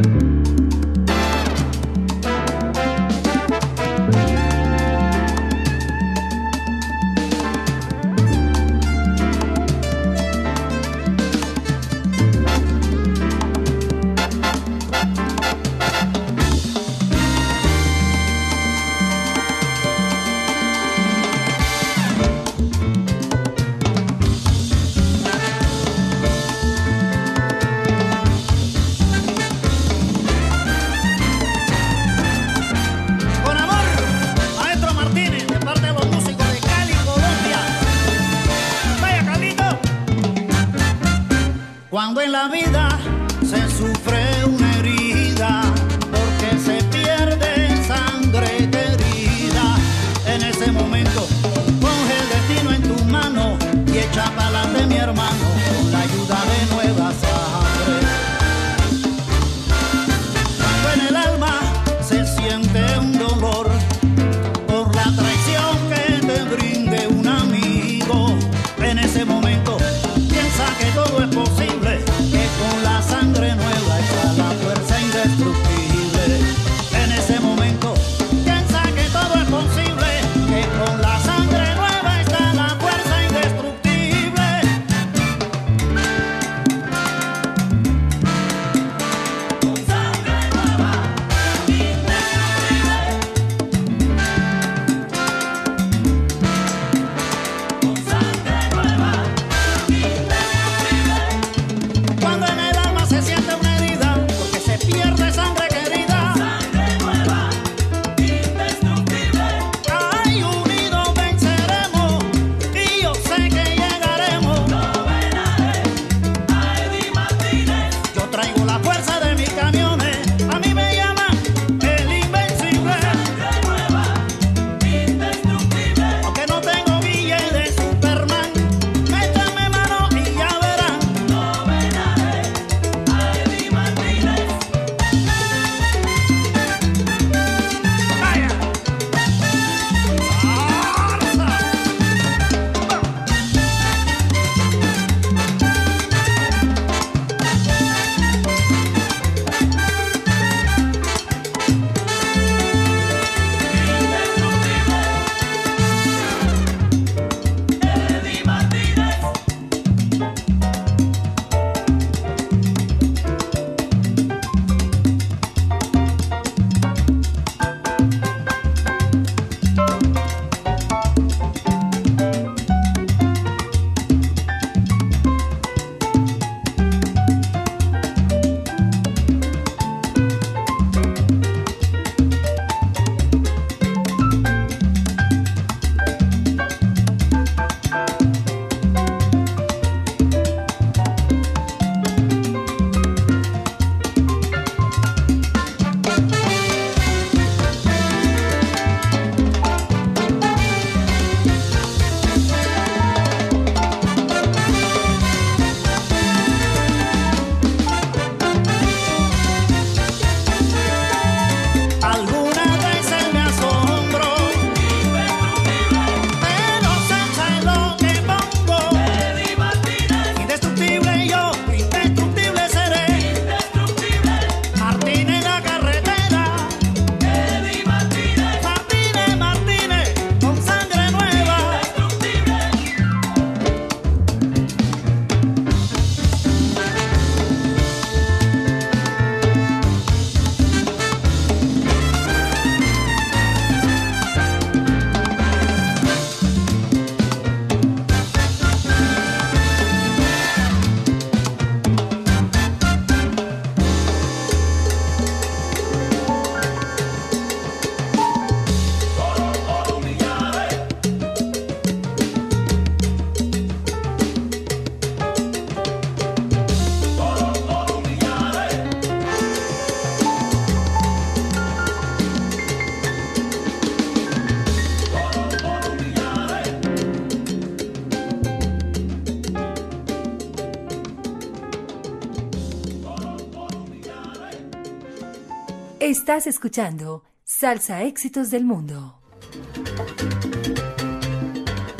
Estás 286.24 286.48
escuchando 286.48 287.26
Salsa 287.44 288.04
Éxitos 288.04 288.50
del 288.50 288.64
Mundo. 288.64 289.20